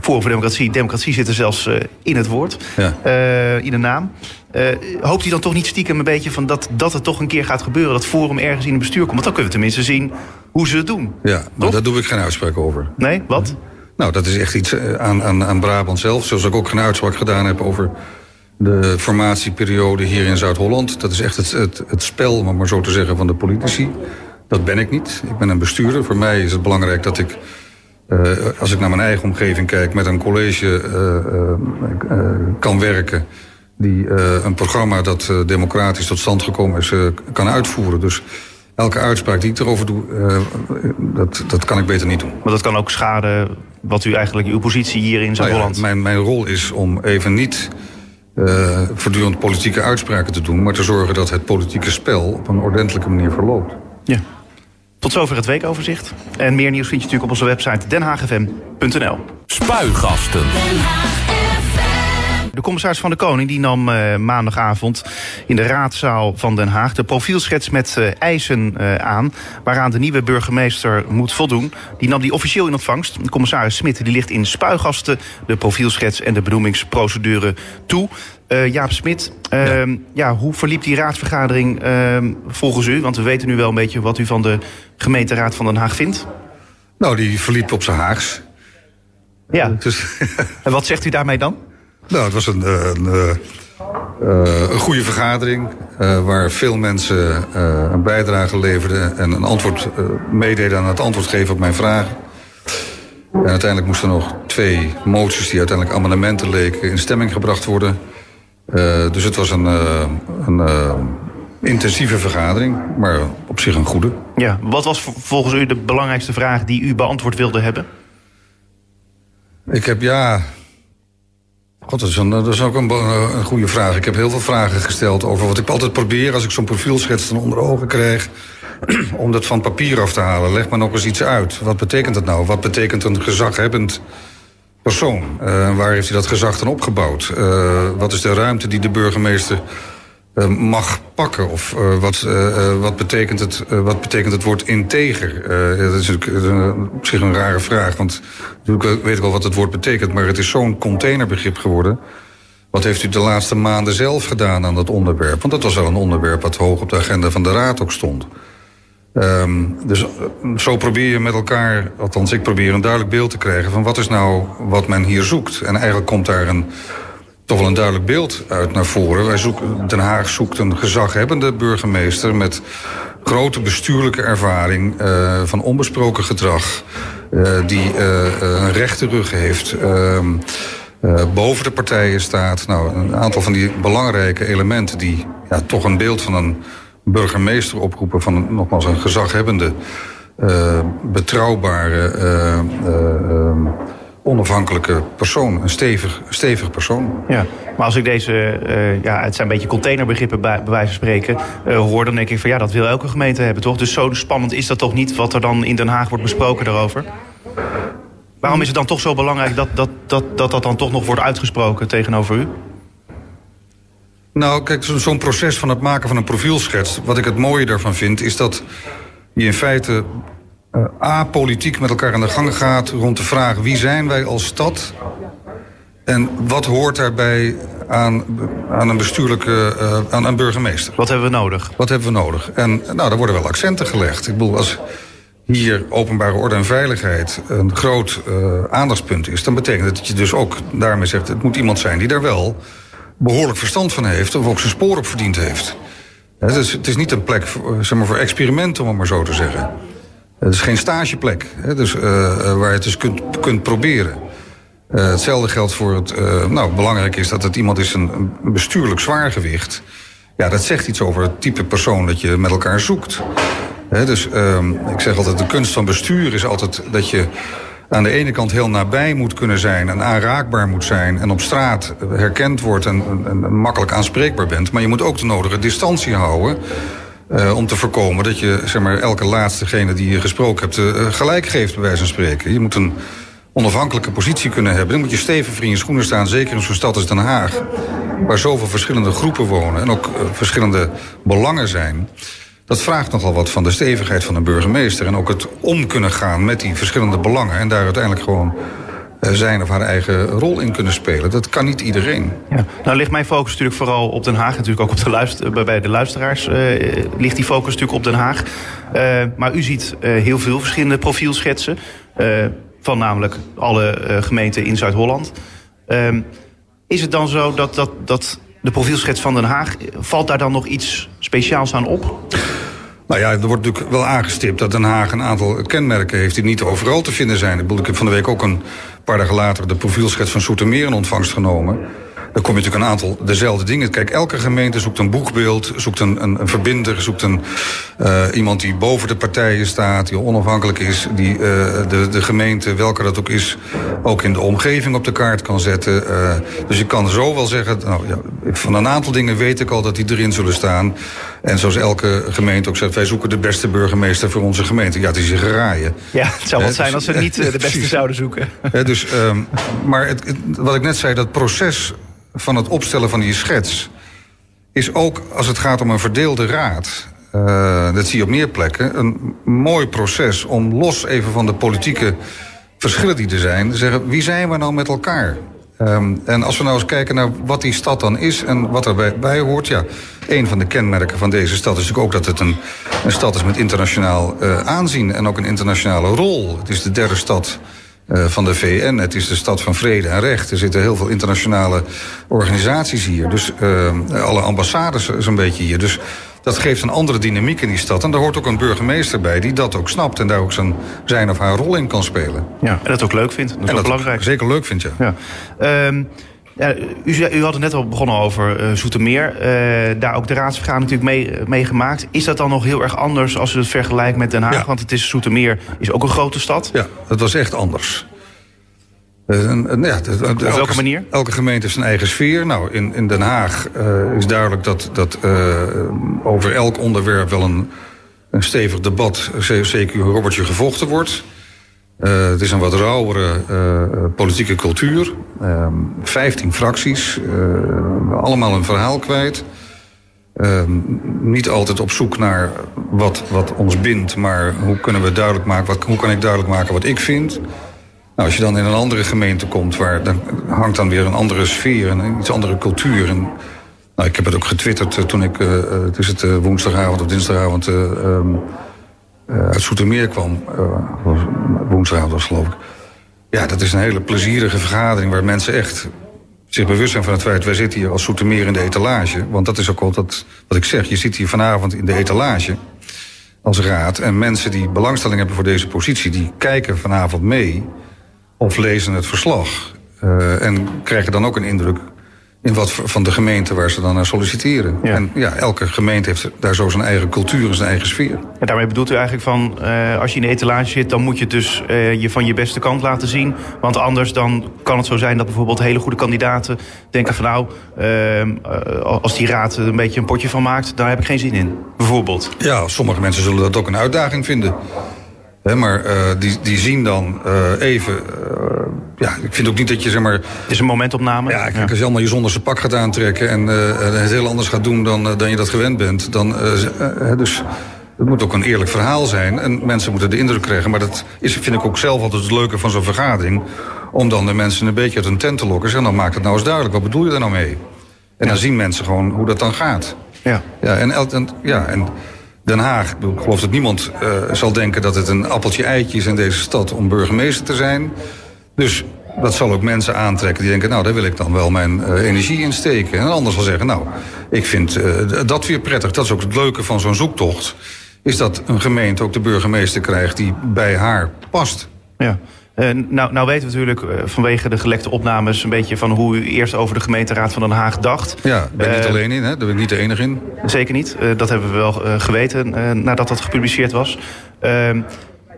[0.00, 2.94] Forum voor Democratie, democratie zit er zelfs uh, in het woord, ja.
[3.06, 4.10] uh, in de naam.
[4.52, 4.62] Uh,
[5.00, 7.44] hoopt u dan toch niet stiekem een beetje van dat, dat het toch een keer
[7.44, 9.12] gaat gebeuren, dat Forum ergens in het bestuur komt?
[9.12, 10.12] Want dan kunnen we tenminste zien
[10.50, 11.12] hoe ze het doen.
[11.22, 12.90] Ja, maar daar doe ik geen uitspraak over.
[12.96, 13.54] Nee, wat?
[13.96, 16.24] Nou, dat is echt iets aan, aan, aan Brabant zelf.
[16.24, 17.90] Zoals ik ook geen uitspraak gedaan heb over
[18.56, 21.00] de formatieperiode hier in Zuid-Holland.
[21.00, 23.90] Dat is echt het, het, het spel, om maar zo te zeggen, van de politici.
[24.54, 25.22] Dat ben ik niet.
[25.26, 26.04] Ik ben een bestuurder.
[26.04, 27.38] Voor mij is het belangrijk dat ik,
[28.08, 28.20] uh,
[28.58, 33.26] als ik naar mijn eigen omgeving kijk, met een college uh, uh, kan werken.
[33.78, 34.10] Die
[34.44, 36.92] een programma dat democratisch tot stand gekomen is,
[37.32, 38.00] kan uitvoeren.
[38.00, 38.22] Dus
[38.74, 40.02] elke uitspraak die ik erover doe,
[40.98, 42.32] dat, dat kan ik beter niet doen.
[42.42, 45.76] Maar dat kan ook schaden wat u eigenlijk, uw positie hier in Zuid-Holland...
[45.76, 47.68] Nou ja, mijn, mijn rol is om even niet
[48.34, 50.62] uh, voortdurend politieke uitspraken te doen...
[50.62, 53.74] maar te zorgen dat het politieke spel op een ordentelijke manier verloopt.
[54.04, 54.18] Ja.
[55.04, 56.14] Tot zover het weekoverzicht.
[56.36, 59.18] En meer nieuws vind je natuurlijk op onze website denhagfm.nl.
[59.46, 60.42] Spuigasten.
[62.52, 65.04] De commissaris van de Koning die nam uh, maandagavond
[65.46, 69.98] in de raadzaal van Den Haag de profielschets met uh, eisen uh, aan waaraan de
[69.98, 71.72] nieuwe burgemeester moet voldoen.
[71.98, 73.24] Die nam die officieel in ontvangst.
[73.24, 77.54] De commissaris Smit die ligt in spuigasten de profielschets en de benoemingsprocedure
[77.86, 78.08] toe.
[78.48, 79.64] Jaap Smit, ja.
[79.64, 80.36] Ehm, ja.
[80.36, 83.00] hoe verliep die raadsvergadering ehm, volgens u?
[83.00, 84.58] Want we weten nu wel een beetje wat u van de
[84.96, 86.26] gemeenteraad van Den Haag vindt.
[86.98, 88.40] Nou, die verliep op zijn Haags.
[89.50, 89.68] Ja.
[89.78, 90.04] Dus,
[90.64, 91.56] en wat zegt u daarmee dan?
[92.08, 93.38] Nou, het was een, eh, een, een,
[94.20, 95.68] eh, een goede vergadering...
[96.24, 97.44] Waar veel mensen
[97.92, 99.16] een bijdrage leverden...
[99.16, 99.88] en een antwoord
[100.30, 102.16] meededen aan het antwoord geven op mijn vragen.
[103.32, 105.48] En uiteindelijk moesten nog twee moties...
[105.48, 107.98] die uiteindelijk amendementen leken, in stemming gebracht worden.
[109.12, 109.64] Dus het was een,
[110.46, 110.60] een
[111.60, 114.12] intensieve vergadering, maar op zich een goede.
[114.36, 117.86] Ja, wat was volgens u de belangrijkste vraag die u beantwoord wilde hebben?
[119.70, 120.42] Ik heb ja,
[121.80, 123.96] God, dat is, een, dat is ook een, een, goede vraag.
[123.96, 126.34] Ik heb heel veel vragen gesteld over wat ik altijd probeer...
[126.34, 128.28] als ik zo'n profielschets dan onder ogen krijg...
[129.16, 130.52] om dat van papier af te halen.
[130.52, 131.60] Leg maar nog eens iets uit.
[131.60, 132.46] Wat betekent dat nou?
[132.46, 134.00] Wat betekent een gezaghebbend
[134.84, 135.22] persoon?
[135.42, 137.32] Uh, waar heeft hij dat gezag dan opgebouwd?
[137.36, 139.60] Uh, wat is de ruimte die de burgemeester
[140.34, 141.50] uh, mag pakken?
[141.50, 142.20] Of wat,
[142.80, 145.48] wat, betekent het, wat betekent het woord integer?
[145.78, 148.20] dat is natuurlijk op zich een rare vraag, want
[148.64, 150.12] natuurlijk weet ik wel wat het woord betekent...
[150.12, 151.98] maar het is zo'n containerbegrip geworden.
[152.70, 155.40] Wat heeft u de laatste maanden zelf gedaan aan dat onderwerp?
[155.40, 157.92] Want dat was wel een onderwerp wat hoog op de agenda van de Raad ook
[157.92, 158.26] stond.
[159.14, 160.06] Um, dus
[160.56, 163.70] zo probeer je met elkaar, althans ik probeer een duidelijk beeld te krijgen...
[163.70, 165.60] van wat is nou wat men hier zoekt.
[165.60, 166.64] En eigenlijk komt daar een
[167.44, 169.26] toch wel een duidelijk beeld uit naar voren.
[169.26, 172.34] Wij zoeken, Den Haag zoekt een gezaghebbende burgemeester...
[172.34, 172.62] met
[173.24, 176.82] grote bestuurlijke ervaring uh, van onbesproken gedrag...
[177.30, 177.98] Uh, die
[178.40, 179.72] een rechte rug heeft...
[179.72, 180.26] Ehm,
[181.34, 182.66] boven de partijen staat.
[182.66, 184.98] Nou, een aantal van die belangrijke elementen...
[184.98, 186.56] die ja, toch een beeld van een
[187.04, 188.22] burgemeester oproepen...
[188.22, 189.72] van nogmaals een gezaghebbende,
[191.02, 193.66] betrouwbare ehm,
[194.22, 197.24] onafhankelijke persoon, een stevig, stevig persoon.
[197.28, 198.58] Ja, maar als ik deze,
[199.02, 202.50] ja, het zijn een beetje containerbegrippen bij, wijze van spreken, hoor, dan denk ik van
[202.50, 203.76] ja, dat wil elke gemeente hebben, toch?
[203.76, 206.64] Dus zo spannend is dat toch niet wat er dan in Den Haag wordt besproken
[206.64, 207.04] daarover?
[208.40, 211.06] Waarom is het dan toch zo belangrijk dat dat, dat, dat, dat dan toch nog
[211.06, 212.46] wordt uitgesproken tegenover u?
[214.34, 217.00] Nou, kijk, zo'n proces van het maken van een profielschets...
[217.04, 218.62] wat ik het mooie daarvan vind, is dat
[219.34, 220.04] je in feite
[220.72, 224.44] uh, apolitiek met elkaar aan de gang gaat rond de vraag wie zijn wij als
[224.44, 224.94] stad
[226.04, 227.56] en wat hoort daarbij
[227.88, 228.24] aan,
[228.70, 230.92] aan een bestuurlijke, uh, aan een burgemeester.
[230.96, 231.70] Wat hebben we nodig?
[231.76, 232.50] Wat hebben we nodig?
[232.54, 234.28] En nou, daar worden wel accenten gelegd.
[234.28, 234.78] Ik bedoel, als
[235.44, 240.32] hier openbare orde en veiligheid een groot uh, aandachtspunt is, dan betekent dat je dus
[240.32, 242.56] ook daarmee zegt, het moet iemand zijn die daar wel
[243.24, 245.76] behoorlijk verstand van heeft of ook zijn spoor op verdiend heeft.
[246.38, 249.06] Het is, het is niet een plek voor, zeg maar, voor experimenten, om het maar
[249.06, 249.70] zo te zeggen.
[250.38, 252.02] Het is geen stageplek, hè, dus, uh,
[252.56, 254.18] waar je het dus kunt, kunt proberen.
[254.88, 256.14] Hetzelfde geldt voor het...
[256.50, 258.10] Nou, belangrijk is dat het iemand is een,
[258.44, 259.82] een bestuurlijk zwaargewicht.
[260.36, 263.20] Ja, dat zegt iets over het type persoon dat je met elkaar zoekt.
[263.90, 267.26] dus ehm, ik zeg altijd, de kunst van bestuur is altijd dat je
[267.94, 271.40] aan de ene kant heel nabij moet kunnen zijn en aanraakbaar moet zijn en op
[271.40, 273.02] straat herkend wordt en,
[273.60, 274.72] makkelijk aanspreekbaar bent.
[274.72, 276.58] Maar je moet ook de nodige distantie houden.
[277.30, 281.12] Uh, om te voorkomen dat je zeg maar, elke laatstegene die je gesproken hebt uh,
[281.12, 282.52] gelijk geeft, bij wijze van spreken.
[282.52, 282.92] Je moet een
[283.52, 284.88] onafhankelijke positie kunnen hebben.
[284.88, 287.62] Dan moet je stevig in je schoenen staan, zeker in zo'n stad als Den Haag.
[288.26, 290.90] Waar zoveel verschillende groepen wonen en ook uh, verschillende
[291.22, 292.08] belangen zijn.
[292.64, 295.06] Dat vraagt nogal wat van de stevigheid van een burgemeester.
[295.06, 297.58] En ook het om kunnen gaan met die verschillende belangen.
[297.58, 298.54] En daar uiteindelijk gewoon
[299.20, 301.30] eh, zijn of haar eigen rol in kunnen spelen.
[301.30, 302.32] Dat kan niet iedereen.
[302.50, 302.64] Ja.
[302.84, 304.56] Nou ligt mijn focus natuurlijk vooral op Den Haag.
[304.56, 306.54] Natuurlijk ook op de luister, bij de luisteraars uh,
[307.18, 308.42] ligt die focus natuurlijk op Den Haag.
[309.36, 311.78] Maar u ziet heel veel verschillende profielschetsen.
[312.80, 315.32] van namelijk alle gemeenten in Zuid-Holland.
[315.86, 316.20] Ehm,
[316.86, 319.76] is het dan zo dat, dat, dat de profielschets van Den Haag...
[319.98, 322.18] valt daar dan nog iets speciaals aan op?
[323.06, 326.34] Nou ja, er wordt natuurlijk wel aangestipt dat Den Haag een aantal kenmerken heeft...
[326.34, 327.58] die niet overal te vinden zijn.
[327.58, 328.62] Ik, heb van de week ook een
[329.04, 329.68] paar dagen later...
[329.68, 331.78] de profielschets van Soetermeer in ontvangst genomen.
[332.34, 333.90] Dan kom je natuurlijk een aantal dezelfde dingen.
[333.90, 337.02] Kijk, elke gemeente zoekt een boekbeeld, zoekt een, een, een verbinder...
[337.02, 337.40] zoekt een,
[338.00, 341.06] uh, iemand die boven de partijen staat, die onafhankelijk is...
[341.14, 341.38] die uh,
[341.88, 343.56] de, de gemeente, welke dat ook is,
[344.02, 346.02] ook in de omgeving op de kaart kan zetten.
[346.08, 346.34] Uh,
[346.68, 347.78] dus je kan zo wel zeggen...
[347.84, 348.18] Nou, ja,
[348.52, 350.96] van een aantal dingen weet ik al dat die erin zullen staan.
[351.42, 352.94] En zoals elke gemeente ook zegt...
[352.94, 355.00] wij zoeken de beste burgemeester voor onze gemeente.
[355.00, 355.94] Ja, het is een geraaien.
[356.10, 358.48] Ja, het zou wat zijn dus, als we niet de beste zouden zoeken.
[358.84, 359.48] dus, um,
[359.84, 361.94] maar het, het, wat ik net zei, dat proces
[362.34, 363.90] van het opstellen van die schets...
[364.72, 367.06] is ook, als het gaat om een verdeelde raad...
[367.34, 371.54] Uh, dat zie je op meer plekken, een mooi proces om los even van de
[371.54, 372.14] politieke
[372.78, 373.70] verschillen die er zijn...
[373.70, 375.36] te zeggen, wie zijn we nou met elkaar?
[375.80, 378.86] Um, en als we nou eens kijken naar wat die stad dan is en wat
[378.86, 379.66] erbij bij hoort...
[379.66, 379.84] ja,
[380.28, 382.56] een van de kenmerken van deze stad is natuurlijk ook dat het een,
[383.04, 385.12] een stad is met internationaal uh, aanzien...
[385.12, 386.58] en ook een internationale rol.
[386.58, 387.58] Het is de derde stad
[388.08, 388.96] van de VN.
[388.96, 390.50] Het is de stad van vrede en recht.
[390.50, 391.82] Er zitten heel veel internationale
[392.28, 393.28] organisaties hier.
[393.28, 393.92] Dus uh,
[394.24, 395.78] alle ambassades zo'n beetje hier.
[395.78, 395.98] Dus
[396.42, 398.04] dat geeft een andere dynamiek in die stad.
[398.04, 400.18] En daar hoort ook een burgemeester bij die dat ook snapt...
[400.18, 402.46] en daar ook zijn, zijn of haar rol in kan spelen.
[402.60, 403.52] Ja, en dat ook leuk vindt.
[403.52, 404.22] Dat is en dat belangrijk.
[404.22, 405.14] zeker leuk vindt, ja.
[405.58, 405.86] ja.
[405.86, 406.08] Um,
[406.56, 409.32] ja, u, u, had het net al begonnen over uh, Zoetermeer.
[409.34, 412.06] Uh, daar ook de raadsvergadering natuurlijk mee, mee, gemaakt.
[412.10, 414.54] Is dat dan nog heel erg anders als u het vergelijkt met Den Haag?
[414.54, 414.64] Ja.
[414.64, 416.70] Want het is, Zoetermeer is ook een grote stad.
[416.72, 418.06] Ja, het was echt anders.
[419.26, 419.42] Uh,
[419.82, 421.04] ja, Op welke elke, manier?
[421.10, 422.46] Elke gemeente heeft zijn eigen sfeer.
[422.46, 423.68] Nou, in, in Den Haag
[424.16, 425.18] is duidelijk dat, dat
[426.22, 427.70] over elk onderwerp wel een,
[428.30, 429.30] een stevig debat,
[429.62, 431.24] zeker een robbertje gevochten wordt.
[432.04, 435.12] Uh, het is een wat rauwere uh, politieke cultuur.
[435.42, 435.66] Uh,
[436.02, 439.44] 15 fracties, uh, allemaal een verhaal kwijt.
[440.34, 440.70] Ehm,
[441.20, 442.52] niet altijd op zoek naar
[442.90, 446.50] wat, wat ons bindt, maar hoe kunnen we duidelijk maken, wat, hoe kan ik duidelijk
[446.50, 447.40] maken wat ik vind.
[448.16, 451.14] Nou, als je dan in een andere gemeente komt, waar, dan hangt dan weer een
[451.14, 453.08] andere sfeer en een iets andere cultuur.
[453.08, 453.28] En,
[453.96, 455.38] nou, ik heb het ook getwitterd toen ik,
[455.98, 458.28] is het woensdagavond of dinsdagavond ehm,
[459.30, 460.44] uh, uit Soetermeer kwam.
[460.58, 461.24] Uh,
[461.68, 462.54] woensdagavond was geloof ik.
[463.30, 465.88] Ja, dat is een hele plezierige vergadering waar mensen echt
[466.48, 467.44] zich bewust zijn van het feit...
[467.44, 469.30] wij zitten hier als Soetermeer in de etalage.
[469.30, 470.88] Want dat is ook altijd wat ik zeg.
[470.88, 472.56] Je zit hier vanavond in de etalage
[473.42, 473.98] als raad.
[473.98, 476.10] En mensen die belangstelling hebben voor deze positie...
[476.10, 477.64] die kijken vanavond mee
[478.36, 479.48] of lezen het verslag.
[480.04, 481.78] Uh, en krijgen dan ook een indruk
[482.44, 484.78] in wat van de gemeente waar ze dan naar solliciteren.
[484.82, 484.94] Ja.
[484.94, 488.18] En ja, elke gemeente heeft daar zo zijn eigen cultuur en zijn eigen sfeer.
[488.38, 490.90] En daarmee bedoelt u eigenlijk van, uh, als je in de etalage zit...
[490.90, 493.34] dan moet je dus uh, je van je beste kant laten zien.
[493.60, 496.58] Want anders dan kan het zo zijn dat bijvoorbeeld hele goede kandidaten...
[496.90, 497.46] denken van nou,
[497.78, 500.76] uh, als die raad een beetje een potje van maakt...
[500.76, 502.30] daar heb ik geen zin in, bijvoorbeeld.
[502.38, 504.54] Ja, sommige mensen zullen dat ook een uitdaging vinden.
[505.44, 507.92] He, maar uh, die, die zien dan uh, even...
[507.92, 508.00] Uh,
[508.96, 510.12] ja, ik vind ook niet dat je zeg maar...
[510.12, 511.30] Het is een momentopname.
[511.30, 511.62] Ja, kijk, ja.
[511.62, 513.28] als je allemaal je zonderse pak gaat aantrekken...
[513.28, 516.12] en het heel anders gaat doen dan, dan je dat gewend bent...
[516.12, 516.34] dan...
[517.16, 517.42] dus
[517.96, 519.38] het moet ook een eerlijk verhaal zijn.
[519.38, 520.70] En mensen moeten de indruk krijgen.
[520.70, 523.42] Maar dat is, vind ik ook zelf altijd het leuke van zo'n vergadering.
[523.92, 525.76] Om dan de mensen een beetje uit hun tent te lokken.
[525.76, 526.74] En dan maakt het nou eens duidelijk.
[526.74, 527.50] Wat bedoel je daar nou mee?
[527.50, 527.56] En
[528.18, 528.26] ja.
[528.26, 529.96] dan zien mensen gewoon hoe dat dan gaat.
[530.22, 530.42] Ja.
[530.60, 531.88] Ja, en, en, ja, en
[532.44, 536.16] Den Haag, ik geloof dat niemand uh, zal denken dat het een appeltje-eitje is in
[536.16, 537.92] deze stad om burgemeester te zijn.
[538.56, 538.84] Dus
[539.22, 542.08] dat zal ook mensen aantrekken die denken, nou daar wil ik dan wel mijn uh,
[542.08, 542.98] energie in steken.
[542.98, 543.86] En anders zal zeggen, nou,
[544.30, 544.84] ik vind uh,
[545.26, 545.90] dat weer prettig.
[545.90, 547.54] Dat is ook het leuke van zo'n zoektocht.
[548.02, 551.68] Is dat een gemeente ook de burgemeester krijgt die bij haar past.
[551.98, 552.18] Ja.
[552.56, 555.44] Uh, nou, nou weten we natuurlijk uh, vanwege de gelekte opnames...
[555.44, 558.16] een beetje van hoe u eerst over de gemeenteraad van Den Haag dacht.
[558.22, 559.28] Ja, daar ben ik niet alleen in, hè?
[559.28, 560.20] daar ben ik niet de enige in.
[560.44, 562.50] Zeker niet, dat hebben we wel geweten
[562.82, 563.98] nadat dat gepubliceerd was.
[564.40, 564.80] Ehm,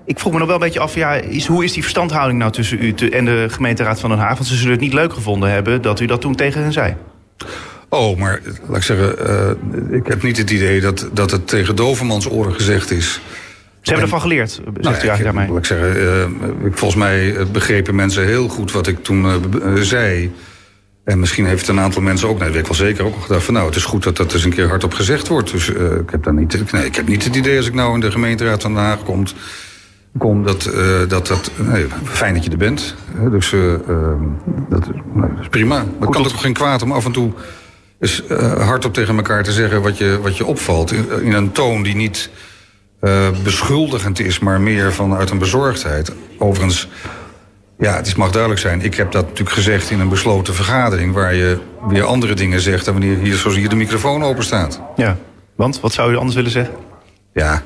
[0.05, 2.53] ik vroeg me nog wel een beetje af, ja, is, hoe is die verstandhouding nou
[2.53, 4.35] tussen u en de gemeenteraad van Den Haag?
[4.35, 6.95] Want ze zullen het niet leuk gevonden hebben dat u dat toen tegen hen zei.
[7.89, 9.17] Oh, maar laat ik zeggen,
[9.93, 13.21] ik heb niet het idee dat, dat het tegen Dovermans oren gezegd is.
[13.87, 15.49] Ze hebben ervan geleerd, zegt nou, u eigenlijk daarmee?
[15.49, 15.97] Laat ik zeggen,
[16.63, 20.33] uh, volgens mij begrepen mensen heel goed wat ik toen uh, zei.
[21.05, 23.55] En misschien heeft een aantal mensen ook, nee, weet ik wel zeker, ook gedacht van
[23.55, 25.51] nou, het is goed dat dat eens een keer hardop gezegd wordt.
[25.51, 28.01] Dus ik heb daar niet, nee, ik heb niet het idee als ik nou in
[28.01, 29.35] de gemeenteraad van Den Haag komt,
[30.19, 30.71] kom dat,
[31.09, 32.95] dat, dat nee, fijn dat je er bent.
[33.31, 33.73] dus ehm,
[34.69, 35.85] dat, nou, dat, is prima.
[35.99, 37.33] Maar kan toch geen kwaad om af en toe
[38.01, 40.93] uh, hardop tegen elkaar te zeggen wat je, wat je opvalt.
[40.93, 42.31] In, in een toon die niet
[43.07, 46.13] uh, beschuldigend is, maar meer vanuit een bezorgdheid.
[46.39, 46.89] Overigens,
[47.79, 48.83] ja, het mag duidelijk zijn.
[48.83, 51.15] Ik heb dat natuurlijk gezegd in een besloten vergadering...
[51.15, 54.81] waar je weer andere dingen zegt dan wanneer hier, zoals hier de microfoon open staat.
[54.97, 55.17] Ja,
[55.55, 56.75] want wat zou u anders willen zeggen?
[57.33, 57.63] Ja,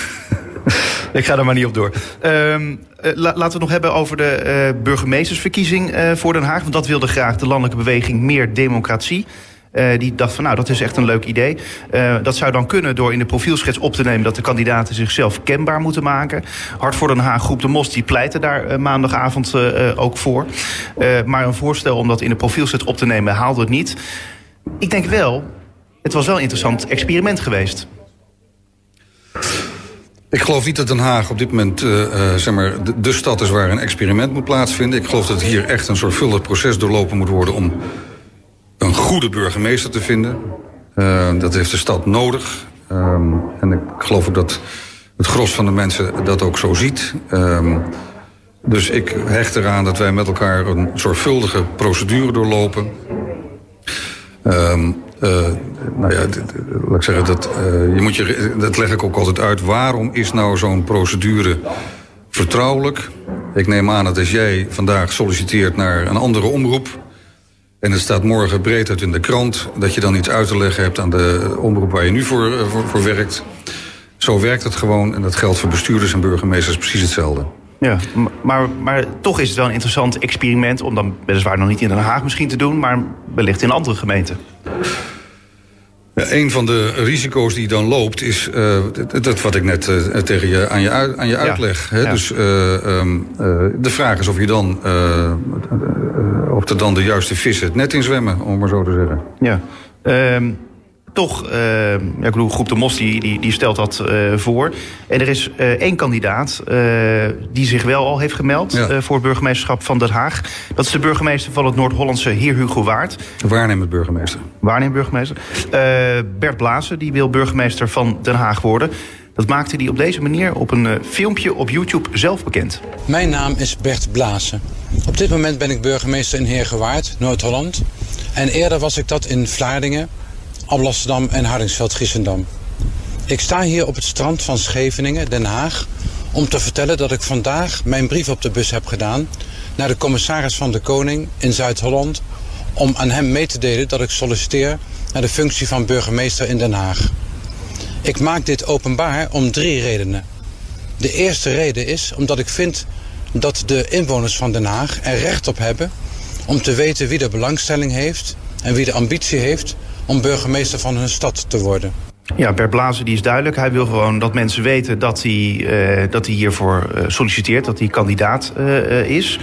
[1.12, 1.92] ik ga er maar niet op door.
[2.22, 6.60] Um, laten we het nog hebben over de uh, burgemeestersverkiezing uh, voor Den Haag.
[6.60, 9.26] Want dat wilde graag de landelijke beweging meer democratie.
[9.72, 11.56] Uh, die dacht van nou, dat is echt een leuk idee.
[11.94, 14.22] Uh, dat zou dan kunnen door in de profielschets op te nemen...
[14.22, 16.44] dat de kandidaten zichzelf kenbaar moeten maken.
[16.78, 19.54] Hart voor Den Haag, Groep de Mos, die pleiten daar uh, maandagavond
[19.96, 20.46] ook voor.
[21.24, 23.96] maar een voorstel om dat in de profielschets op te nemen haalde het niet.
[24.78, 25.44] Ik denk wel,
[26.02, 27.86] het was wel een interessant experiment geweest.
[30.30, 31.80] Ik geloof niet dat Den Haag op dit moment
[32.36, 34.98] zeg maar, de, de, stad is waar een experiment moet plaatsvinden.
[34.98, 37.72] Ik geloof dat hier echt een zorgvuldig proces doorlopen moet worden om
[38.82, 40.36] een goede burgemeester te vinden.
[40.96, 42.64] Uh, dat heeft de stad nodig.
[42.92, 44.60] Um, en ik geloof ook dat
[45.16, 47.14] het gros van de mensen dat ook zo ziet.
[47.32, 47.82] Um,
[48.64, 52.90] dus ik hecht eraan dat wij met elkaar een zorgvuldige procedure doorlopen.
[54.44, 55.30] Um, uh,
[55.96, 56.20] nou ja,
[56.88, 59.60] laat ik zeggen, dat, uh, je moet je, dat leg ik ook altijd uit.
[59.60, 61.58] Waarom is nou zo'n procedure
[62.30, 63.08] vertrouwelijk?
[63.54, 67.00] Ik neem aan dat als jij vandaag solliciteert naar een andere omroep...
[67.82, 69.68] en het staat morgen breed uit in de krant...
[69.78, 72.68] dat je dan iets uit te leggen hebt aan de omroep waar je nu voor,
[72.68, 73.44] voor, voor werkt.
[74.16, 77.46] Zo werkt het gewoon en dat geldt voor bestuurders en burgemeesters precies hetzelfde.
[77.78, 77.98] Ja,
[78.42, 80.80] maar, maar toch is het wel een interessant experiment...
[80.80, 82.78] om dan weliswaar nog niet in Den Haag misschien te doen...
[82.78, 83.02] maar
[83.34, 84.36] wellicht in andere gemeenten.
[86.14, 88.78] Ja, een van de risico's die dan loopt is uh,
[89.20, 91.90] dat wat ik net uh, tegen je aan je, uit, aan je uitleg.
[91.90, 92.02] Ja, hè?
[92.02, 92.10] Ja.
[92.10, 93.26] Dus uh, um,
[93.78, 94.78] de vraag is of je dan
[96.50, 99.20] of er dan de juiste vissen het net in zwemmen, om maar zo te zeggen.
[99.40, 99.60] Ja.
[100.34, 100.58] Um,
[101.12, 101.52] toch, uh,
[101.90, 104.74] ja, ik bedoel, Groep de Mos die, die, die stelt dat uh, voor.
[105.06, 106.62] En er is uh, één kandidaat
[107.52, 109.00] die zich wel al heeft gemeld ja.
[109.00, 110.40] voor het burgemeesterschap van Den Haag.
[110.74, 113.16] Dat is de burgemeester van het Noord-Hollandse, heer Hugo Waard.
[113.48, 114.40] Waarnemend burgemeester.
[114.58, 115.36] Waarnemend burgemeester.
[116.38, 118.90] Bert Blazen, die wil burgemeester van Den Haag worden.
[119.34, 122.80] Dat maakte hij op deze manier op een filmpje op YouTube zelf bekend.
[123.04, 124.60] Mijn naam is Bert Blazen.
[125.06, 127.82] Op dit moment ben ik burgemeester in Heergewaard, Noord-Holland.
[128.34, 130.08] En eerder was ik dat in Vlaardingen,
[130.72, 132.46] Alblasserdam en Hardingsveld-Giessendam.
[133.24, 135.86] Ik sta hier op het strand van Scheveningen, Den Haag,
[136.30, 139.28] om te vertellen dat ik vandaag mijn brief op de bus heb gedaan
[139.74, 142.22] naar de commissaris van de Koning in Zuid-Holland
[142.72, 144.78] om aan hem mee te delen dat ik solliciteer
[145.12, 147.10] naar de functie van burgemeester in Den Haag.
[148.00, 150.24] Ik maak dit openbaar om drie redenen.
[150.96, 152.86] De eerste reden is omdat ik vind
[153.32, 155.90] dat de inwoners van Den Haag er recht op hebben
[156.46, 160.96] om te weten wie de belangstelling heeft en wie de ambitie heeft om burgemeester van
[160.96, 161.92] hun stad te worden.
[162.36, 163.56] Ja, Bert Blazen die is duidelijk.
[163.56, 167.78] Hij wil gewoon dat mensen weten dat hij, uh, dat hij hiervoor uh, solliciteert, dat
[167.78, 169.38] hij kandidaat uh, is.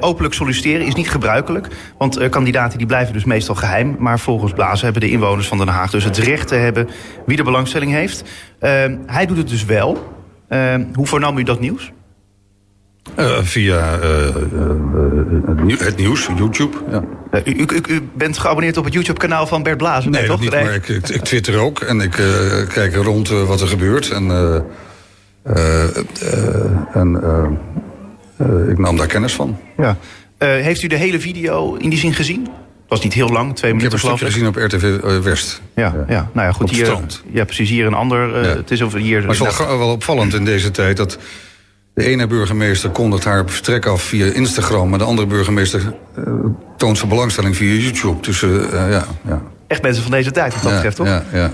[0.00, 1.68] openlijk solliciteren is niet gebruikelijk,
[1.98, 3.96] want kandidaten die blijven dus meestal geheim.
[3.98, 6.88] Maar volgens Blazen hebben de inwoners van Den Haag dus het recht te hebben
[7.26, 8.24] wie de belangstelling heeft.
[9.06, 10.14] hij doet het dus wel.
[10.94, 11.92] hoe vernam u dat nieuws?
[13.18, 14.26] Uh, via uh,
[15.66, 16.76] uh, het nieuws, YouTube.
[16.90, 17.02] Ja.
[17.44, 20.40] U, u, u, bent geabonneerd op het YouTube-kanaal van Bert Blazen, nee, toch?
[20.40, 22.10] Niet, nee, maar ik, ik, ik, twitter ook en ik
[22.68, 24.10] kijk rond wat er gebeurt.
[24.10, 24.30] En,
[26.92, 27.20] en
[28.68, 29.58] ik nam daar kennis van.
[29.76, 29.96] Ja.
[30.38, 32.40] heeft u de hele video in die zin gezien?
[32.42, 34.04] Het was niet heel lang, twee minuten ik.
[34.04, 35.60] Heb een stukje gezien op RTV West.
[35.74, 36.14] Ja, ja.
[36.14, 36.30] ja.
[36.32, 36.62] nou ja, goed.
[36.62, 37.22] Op hier, strand.
[37.32, 37.68] Ja, precies.
[37.68, 38.42] Hier een ander.
[38.42, 38.56] Ja.
[38.56, 39.20] Het is over hier.
[39.20, 41.18] Maar het is wel, wel opvallend in deze tijd dat
[41.98, 44.88] de ene burgemeester kondigt haar vertrek af via Instagram...
[44.88, 46.24] maar de andere burgemeester uh,
[46.76, 48.20] toont zijn belangstelling via YouTube.
[48.20, 49.42] Dus uh, ja, ja.
[49.66, 51.06] Echt mensen van deze tijd, wat dat ja, betreft, toch?
[51.06, 51.50] Ja, ja.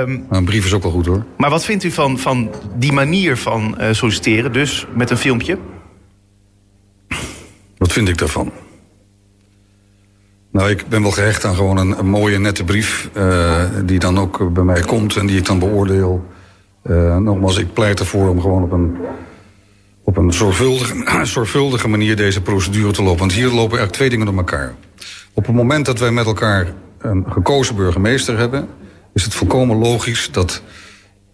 [0.00, 1.24] Um, een brief is ook wel goed, hoor.
[1.36, 5.58] Maar wat vindt u van, van die manier van uh, solliciteren, dus met een filmpje?
[7.78, 8.52] Wat vind ik daarvan?
[10.52, 13.10] Nou, ik ben wel gehecht aan gewoon een, mooie, nette brief...
[13.84, 16.26] Die dan ook bij mij komt en die ik dan beoordeel.
[17.18, 18.96] Nogmaals, ik pleit ervoor om gewoon op een,
[20.18, 20.94] een zorgvuldige,
[21.36, 23.18] zorgvuldige manier deze procedure te lopen.
[23.18, 24.74] Want hier lopen eigenlijk twee dingen door elkaar.
[25.32, 28.68] Op het moment dat wij met elkaar een gekozen burgemeester hebben...
[29.14, 30.62] is het volkomen logisch dat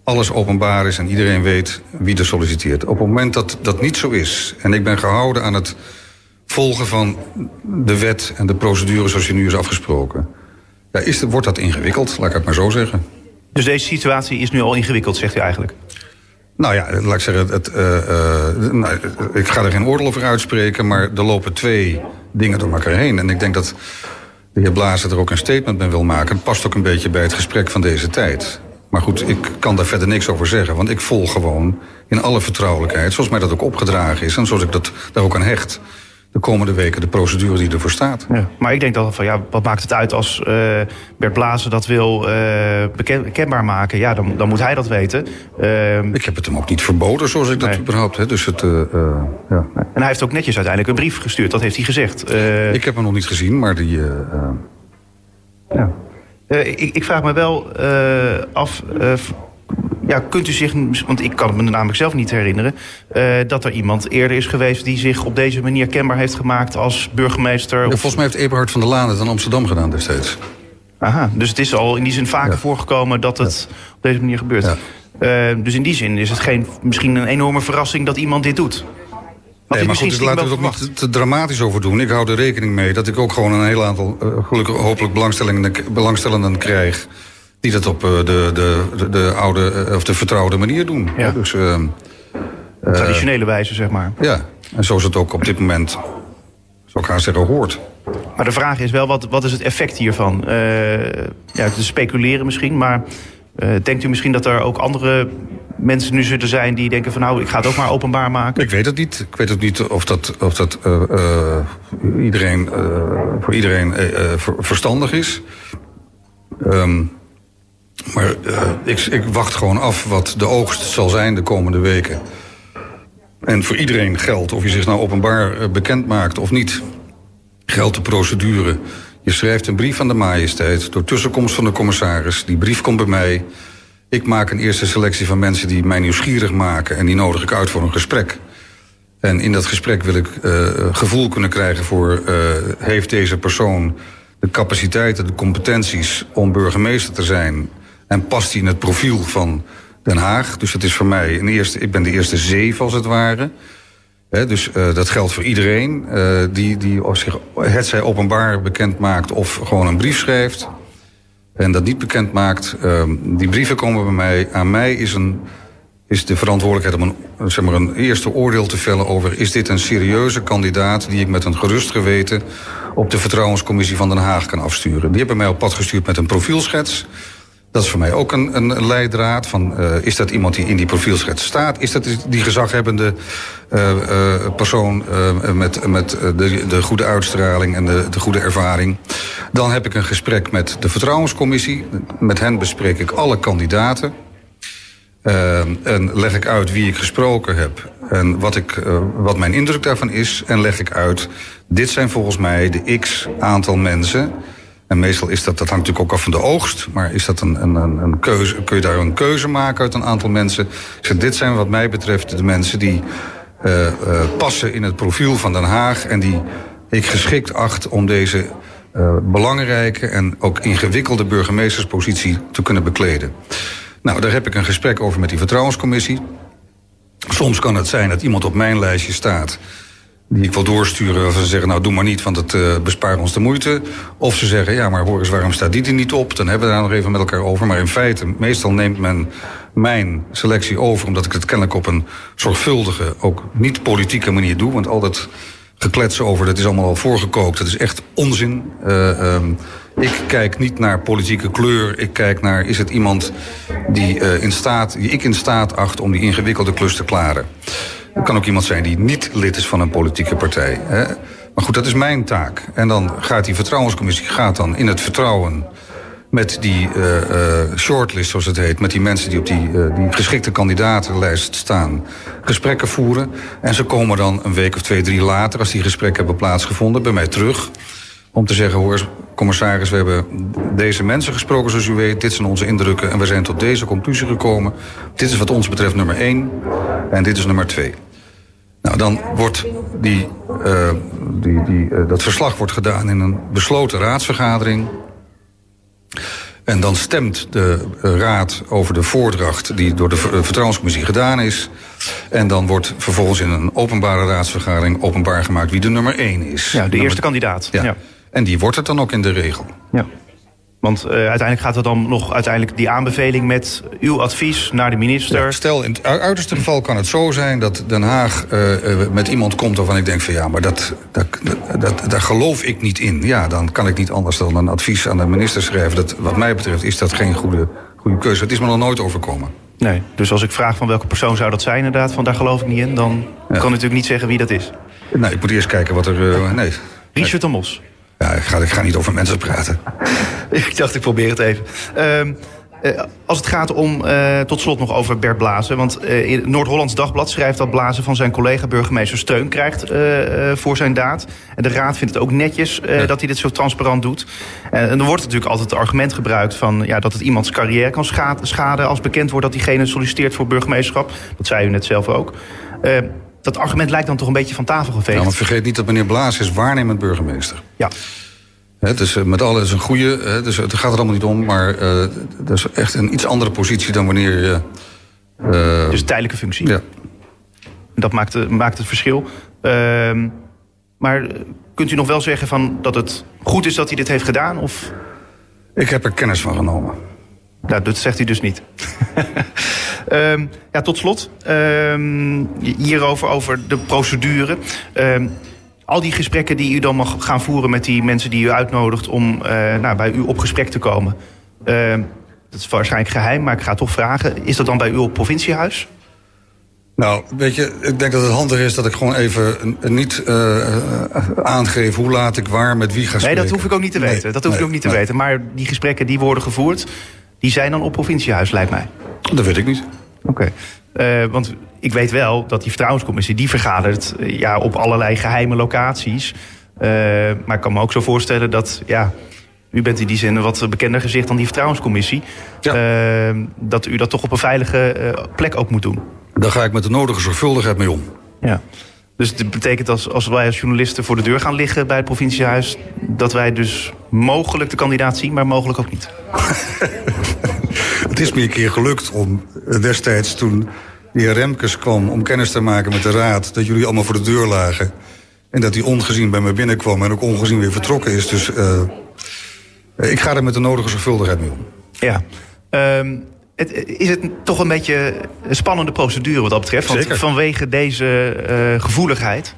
[0.05, 2.85] alles openbaar is en iedereen weet wie er solliciteert.
[2.85, 4.55] Op het moment dat dat niet zo is...
[4.59, 5.77] en ik ben gehouden aan het
[6.47, 7.17] volgen van
[7.63, 10.29] de wet en de procedure zoals je nu is afgesproken...
[10.93, 13.05] Ja, is, wordt dat ingewikkeld, laat ik het maar zo zeggen.
[13.53, 15.75] Dus deze situatie is nu al ingewikkeld, zegt u eigenlijk?
[16.57, 18.99] Nou ja, laat ik zeggen, het, uh, uh, nou,
[19.33, 20.87] ik ga er geen oordeel over uitspreken...
[20.87, 22.01] maar er lopen twee
[22.33, 23.19] dingen door elkaar heen.
[23.19, 23.75] En ik denk dat
[24.53, 26.35] de heer Blazer er ook een statement mee wil maken.
[26.35, 28.61] Het past ook een beetje bij het gesprek van deze tijd.
[28.89, 30.77] Maar goed, ik kan daar verder niks over zeggen.
[30.77, 31.79] Want ik volg gewoon
[32.09, 34.37] in alle vertrouwelijkheid, zoals mij dat ook opgedragen is...
[34.37, 35.81] en zoals ik dat daar ook aan hecht
[36.35, 38.27] de komende weken de procedure die ervoor staat.
[38.33, 40.47] Ja, maar ik denk dan van ja, wat maakt het uit als uh,
[41.19, 42.85] Bert Blazen dat wil uh,
[43.23, 43.99] bekendbaar maken?
[43.99, 45.27] Ja, dan, dan moet hij dat weten.
[45.61, 48.17] Uh, ik heb het hem ook niet verboden, zoals ik dat überhaupt.
[48.17, 48.27] Hè.
[48.27, 48.83] Dus het, uh,
[49.51, 49.67] ja.
[49.75, 52.33] En hij heeft ook netjes uiteindelijk een brief gestuurd, dat heeft hij gezegd.
[52.73, 54.01] ik heb hem nog niet gezien, maar die.
[55.71, 55.91] ja.
[56.49, 57.73] ik, ik, vraag me wel
[58.53, 58.83] af
[60.07, 60.73] ja, kunt u zich,
[61.07, 62.75] want ik kan het me namelijk zelf niet herinneren...
[63.17, 66.77] Uh, dat er iemand eerder is geweest die zich op deze manier kenbaar heeft gemaakt
[66.77, 67.83] als burgemeester?
[67.83, 70.39] Ja, volgens mij heeft Eberhard van der Laan het in Amsterdam gedaan destijds.
[70.99, 72.59] Aha, dus het is al in die zin vaker ja.
[72.59, 74.65] voorgekomen dat het op deze manier gebeurt.
[74.65, 78.57] Uh, dus in die zin is het geen, misschien een enorme verrassing dat iemand dit
[78.57, 78.85] doet.
[79.69, 82.01] Nee, maar goed, dus laten we er ook niet te dramatisch over doen.
[82.01, 84.19] Ik hou er rekening mee dat ik ook gewoon een heel aantal...
[84.23, 85.13] Uh, gelukkig hopelijk
[85.93, 87.09] belangstellenden krijg
[87.65, 91.11] die dat op de, de, de, de oude of de vertrouwde manier doen.
[91.17, 91.31] Ja.
[91.31, 91.81] Dus, uh,
[92.83, 94.13] Traditionele wijze, zeg maar.
[94.21, 94.41] Ja,
[94.77, 97.81] en zo is het ook op dit moment, zou ik haar zeggen, hoort.
[98.37, 100.45] Maar de vraag is wel, wat, wat is het effect hiervan?
[100.49, 101.05] Uh,
[101.53, 103.03] ja, te speculeren misschien, maar
[103.57, 105.29] uh, denkt u misschien dat er ook andere
[105.77, 108.63] mensen nu zullen zijn die denken van nou, ik ga het ook maar openbaar maken?
[108.63, 109.27] Ik weet het niet.
[109.31, 111.59] Ik weet ook niet of dat, of dat uh,
[112.19, 112.69] iedereen,
[113.41, 113.95] voor iedereen
[114.59, 115.43] verstandig is.
[116.67, 117.11] Um,
[118.13, 122.21] maar uh, ik, ik, wacht gewoon af wat de oogst zal zijn de komende weken.
[123.41, 126.83] En voor iedereen geldt, of je zich nou openbaar uh, bekend maakt of niet...
[127.67, 128.79] geldt de procedure.
[129.23, 132.45] Je schrijft een brief aan de majesteit door tussenkomst van de commissaris.
[132.45, 133.45] Die brief komt bij mij.
[134.09, 136.97] Ik maak een eerste selectie van mensen die mij nieuwsgierig maken...
[136.97, 138.39] en die nodig ik uit voor een gesprek.
[139.21, 142.23] En in dat gesprek wil ik uh, gevoel kunnen krijgen voor...
[142.79, 143.97] heeft deze persoon
[144.41, 147.69] de capaciteiten, de competenties om burgemeester te zijn
[148.15, 149.63] en past hij in het profiel van
[150.03, 150.57] Den Haag.
[150.57, 153.51] Dus het is voor mij een eerste, ik ben de eerste zeef als het ware.
[154.31, 159.33] Dus uh, dat geldt voor iedereen uh, die, die zich het zij openbaar bekend maakt
[159.33, 160.69] of gewoon een brief schrijft.
[161.57, 162.77] En dat niet bekend maakt.
[162.85, 164.49] Uh, die brieven komen bij mij.
[164.53, 165.41] Aan mij is, een,
[166.09, 169.39] is de verantwoordelijkheid om een, zeg maar een eerste oordeel te vellen over...
[169.39, 172.43] is dit een serieuze kandidaat die ik met een gerust geweten...
[172.95, 175.11] op de Vertrouwenscommissie van Den Haag kan afsturen.
[175.11, 177.07] Die hebben mij op pad gestuurd met een profielschets...
[177.75, 179.47] Dat is voor mij ook een, een leidraad.
[179.47, 181.81] Van, uh, is dat iemand die in die profielschets staat?
[181.81, 183.15] Is dat die gezaghebbende
[183.73, 185.05] uh, uh, persoon
[185.53, 188.97] met, met de, de goede uitstraling en de, de goede ervaring?
[189.53, 191.85] Dan heb ik een gesprek met de Vertrouwenscommissie.
[192.19, 194.15] Met hen bespreek ik alle kandidaten.
[195.83, 198.83] en leg ik uit wie ik gesproken heb en wat, ik,
[199.17, 200.43] wat mijn indruk daarvan is.
[200.47, 201.29] En leg ik uit,
[201.69, 204.33] dit zijn volgens mij de x aantal mensen
[204.95, 206.89] en meestal is dat, dat hangt natuurlijk ook af van de oogst.
[206.93, 210.05] Maar is dat een, een, een keuze, kun je daar een keuze maken uit een
[210.05, 210.69] aantal mensen?
[211.17, 213.03] dit zijn wat mij betreft de mensen die
[213.65, 213.91] uh, uh,
[214.39, 216.07] passen in het profiel van Den Haag.
[216.07, 216.43] En die
[216.91, 218.47] ik geschikt acht om deze
[218.97, 223.33] uh, belangrijke en ook ingewikkelde burgemeesterspositie te kunnen bekleden.
[224.03, 226.21] Nou, daar heb ik een gesprek over met die vertrouwenscommissie.
[227.19, 229.59] Soms kan het zijn dat iemand op mijn lijstje staat
[230.29, 231.27] die ik wil doorsturen.
[231.27, 233.83] Of ze zeggen, nou doe maar niet, want het uh, bespaart ons de moeite.
[234.19, 236.37] Of ze zeggen, ja, maar hoor eens, waarom staat die er niet op?
[236.37, 237.67] Dan hebben we daar nog even met elkaar over.
[237.67, 239.29] Maar in feite, meestal neemt men
[239.75, 241.07] mijn selectie over...
[241.07, 242.05] omdat ik het kennelijk op een
[242.35, 244.73] zorgvuldige, ook niet politieke manier doe.
[244.73, 245.29] Want al dat
[245.79, 247.59] gekletsen over, dat is allemaal al voorgekookt.
[247.59, 248.73] Dat is echt onzin.
[248.87, 249.57] Uh, um,
[249.97, 251.99] ik kijk niet naar politieke kleur.
[251.99, 253.33] Ik kijk naar, is het iemand
[253.89, 256.01] die, uh, in staat, die ik in staat acht...
[256.01, 257.47] om die ingewikkelde klus te klaren.
[258.15, 260.81] Het kan ook iemand zijn die niet lid is van een politieke partij.
[260.83, 261.05] Hè?
[261.55, 262.63] Maar goed, dat is mijn taak.
[262.75, 265.65] En dan gaat die vertrouwenscommissie gaat dan in het vertrouwen
[266.31, 268.81] met die uh, uh, shortlist, zoals het heet...
[268.81, 272.05] met die mensen die op die, uh, die geschikte kandidatenlijst staan...
[272.45, 273.31] gesprekken voeren.
[273.61, 275.59] En ze komen dan een week of twee, drie later...
[275.59, 277.71] als die gesprekken hebben plaatsgevonden, bij mij terug...
[278.33, 280.27] om te zeggen, hoor commissaris, we hebben
[280.77, 281.71] deze mensen gesproken...
[281.71, 283.11] zoals u weet, dit zijn onze indrukken...
[283.11, 284.73] en we zijn tot deze conclusie gekomen.
[285.15, 286.51] Dit is wat ons betreft nummer één
[287.11, 287.95] en dit is nummer twee.
[288.85, 289.65] Nou, dan wordt
[290.01, 290.29] die,
[290.65, 290.91] uh,
[291.31, 294.89] die, die, uh, dat verslag wordt gedaan in een besloten raadsvergadering.
[296.65, 301.71] En dan stemt de raad over de voordracht die door de vertrouwenscommissie gedaan is.
[302.31, 306.73] En dan wordt vervolgens in een openbare raadsvergadering openbaar gemaakt wie de nummer één is.
[306.73, 307.69] Ja, de eerste kandidaat.
[307.73, 307.83] Ja.
[307.83, 307.97] ja.
[308.31, 309.67] En die wordt het dan ook in de regel.
[309.93, 310.07] Ja.
[310.85, 314.97] Want uh, uiteindelijk gaat er dan nog uiteindelijk die aanbeveling met uw advies naar de
[314.97, 315.45] minister.
[315.45, 319.09] Ja, stel, in het uiterste geval kan het zo zijn dat Den Haag uh, uh,
[319.13, 321.27] met iemand komt waarvan ik denk van ja, maar dat, dat,
[321.79, 323.23] dat, daar geloof ik niet in.
[323.23, 325.97] Ja, dan kan ik niet anders dan een advies aan de minister schrijven.
[325.97, 328.43] Dat, wat mij betreft is dat geen goede, goede keuze.
[328.43, 329.49] Het is me nog nooit overkomen.
[329.79, 332.61] Nee, dus als ik vraag van welke persoon zou dat zijn inderdaad, van daar geloof
[332.61, 333.47] ik niet in, dan ja.
[333.47, 334.71] kan ik natuurlijk niet zeggen wie dat is.
[335.13, 336.55] Nee, ik moet eerst kijken wat er.
[336.55, 336.73] nee.
[337.13, 337.83] Richard de Mos.
[338.19, 339.79] Ja, ik ga, ik ga niet over mensen praten.
[340.51, 341.65] ik dacht, ik probeer het even.
[341.97, 342.35] Uh,
[342.85, 345.77] uh, als het gaat om, uh, tot slot nog over Bert Blazen.
[345.77, 349.85] Want uh, in Noord-Hollands Dagblad schrijft dat Blazen van zijn collega burgemeester steun krijgt
[350.55, 351.27] voor zijn daad.
[351.55, 353.07] En de raad vindt het ook netjes ja.
[353.07, 354.27] dat hij dit zo transparant doet.
[354.71, 358.05] en er wordt natuurlijk altijd het argument gebruikt van ja, dat het iemands carrière kan
[358.43, 361.11] schaden als bekend wordt dat diegene solliciteert voor burgemeesterschap.
[361.37, 362.33] Dat zei u net zelf ook
[363.45, 365.19] dat argument lijkt dan toch een beetje van tafel geveegd.
[365.19, 367.63] Ja, want vergeet niet dat meneer Blaas is waarnemend burgemeester.
[367.77, 367.89] Ja.
[368.79, 371.83] Het is met alle is een goede, dus het gaat er allemaal niet om, maar
[371.83, 372.07] uh,
[372.39, 374.61] dat is echt een iets andere positie dan wanneer je.
[375.43, 376.69] Uh, dus tijdelijke functie.
[376.69, 376.81] Ja.
[377.95, 379.25] Dat maakt, maakt het verschil.
[379.63, 380.25] Uh,
[380.99, 381.27] maar
[381.75, 384.59] kunt u nog wel zeggen van dat het goed is dat hij dit heeft gedaan?
[384.59, 384.93] Of?
[385.75, 386.95] Ik heb er kennis van genomen.
[387.63, 388.63] Nou, dat zegt u dus niet.
[390.13, 392.49] um, ja, tot slot, um,
[392.79, 394.57] hierover over de procedure.
[394.95, 395.31] Um,
[395.85, 399.09] al die gesprekken die u dan mag gaan voeren met die mensen die u uitnodigt
[399.09, 401.17] om uh, nou, bij u op gesprek te komen.
[402.51, 404.47] dat is waarschijnlijk geheim, maar ik ga toch vragen.
[404.47, 405.89] Is dat dan bij u op provinciehuis?
[406.97, 410.77] Nou, weet je, ik denk dat het handig is dat ik gewoon even niet uh,
[411.43, 413.27] aangeef hoe laat ik waar met wie ga spreken.
[413.27, 414.23] Nee, dat hoef ik ook niet te weten.
[414.23, 414.97] Nee, dat hoef nee, ik ook niet te nee.
[414.97, 415.17] weten.
[415.17, 416.87] Maar die gesprekken die worden gevoerd,
[417.45, 418.87] die zijn dan op provinciehuis, lijkt mij.
[419.35, 419.85] Dat weet ik niet.
[420.23, 420.51] Oké.
[420.95, 421.23] Okay.
[421.25, 423.35] Uh, want ik weet wel dat die vertrouwenscommissie...
[423.35, 426.35] die vergadert uh, ja, op allerlei geheime locaties.
[426.35, 426.89] Uh,
[427.47, 428.83] maar ik kan me ook zo voorstellen dat...
[428.87, 429.13] Ja,
[429.71, 432.23] u bent in die zin een wat bekender gezicht dan die vertrouwenscommissie.
[432.61, 433.35] Ja.
[433.57, 435.99] dat u dat toch op een veilige plek ook moet doen.
[436.35, 438.03] Daar ga ik met de nodige zorgvuldigheid mee om.
[438.41, 438.61] Ja.
[439.17, 442.05] Dus het betekent als, als wij als journalisten voor de deur gaan liggen bij het
[442.05, 442.77] provinciehuis...
[443.01, 446.09] dat wij dus mogelijk de kandidaat zien, maar mogelijk ook niet.
[448.11, 449.45] het is me een keer gelukt om
[449.81, 450.69] destijds toen
[451.13, 452.09] de heer Remkes kwam...
[452.09, 454.93] om kennis te maken met de raad, dat jullie allemaal voor de deur lagen.
[455.51, 458.29] En dat hij ongezien bij me binnenkwam en ook ongezien weer vertrokken is.
[458.29, 458.81] Dus uh,
[459.97, 461.67] ik ga er met de nodige zorgvuldigheid mee om.
[461.93, 462.23] Ja.
[462.99, 463.25] Um,
[463.57, 466.89] het, is het toch een beetje een spannende procedure wat dat betreft?
[466.89, 467.19] Want Zeker.
[467.19, 469.55] vanwege deze uh, gevoeligheid.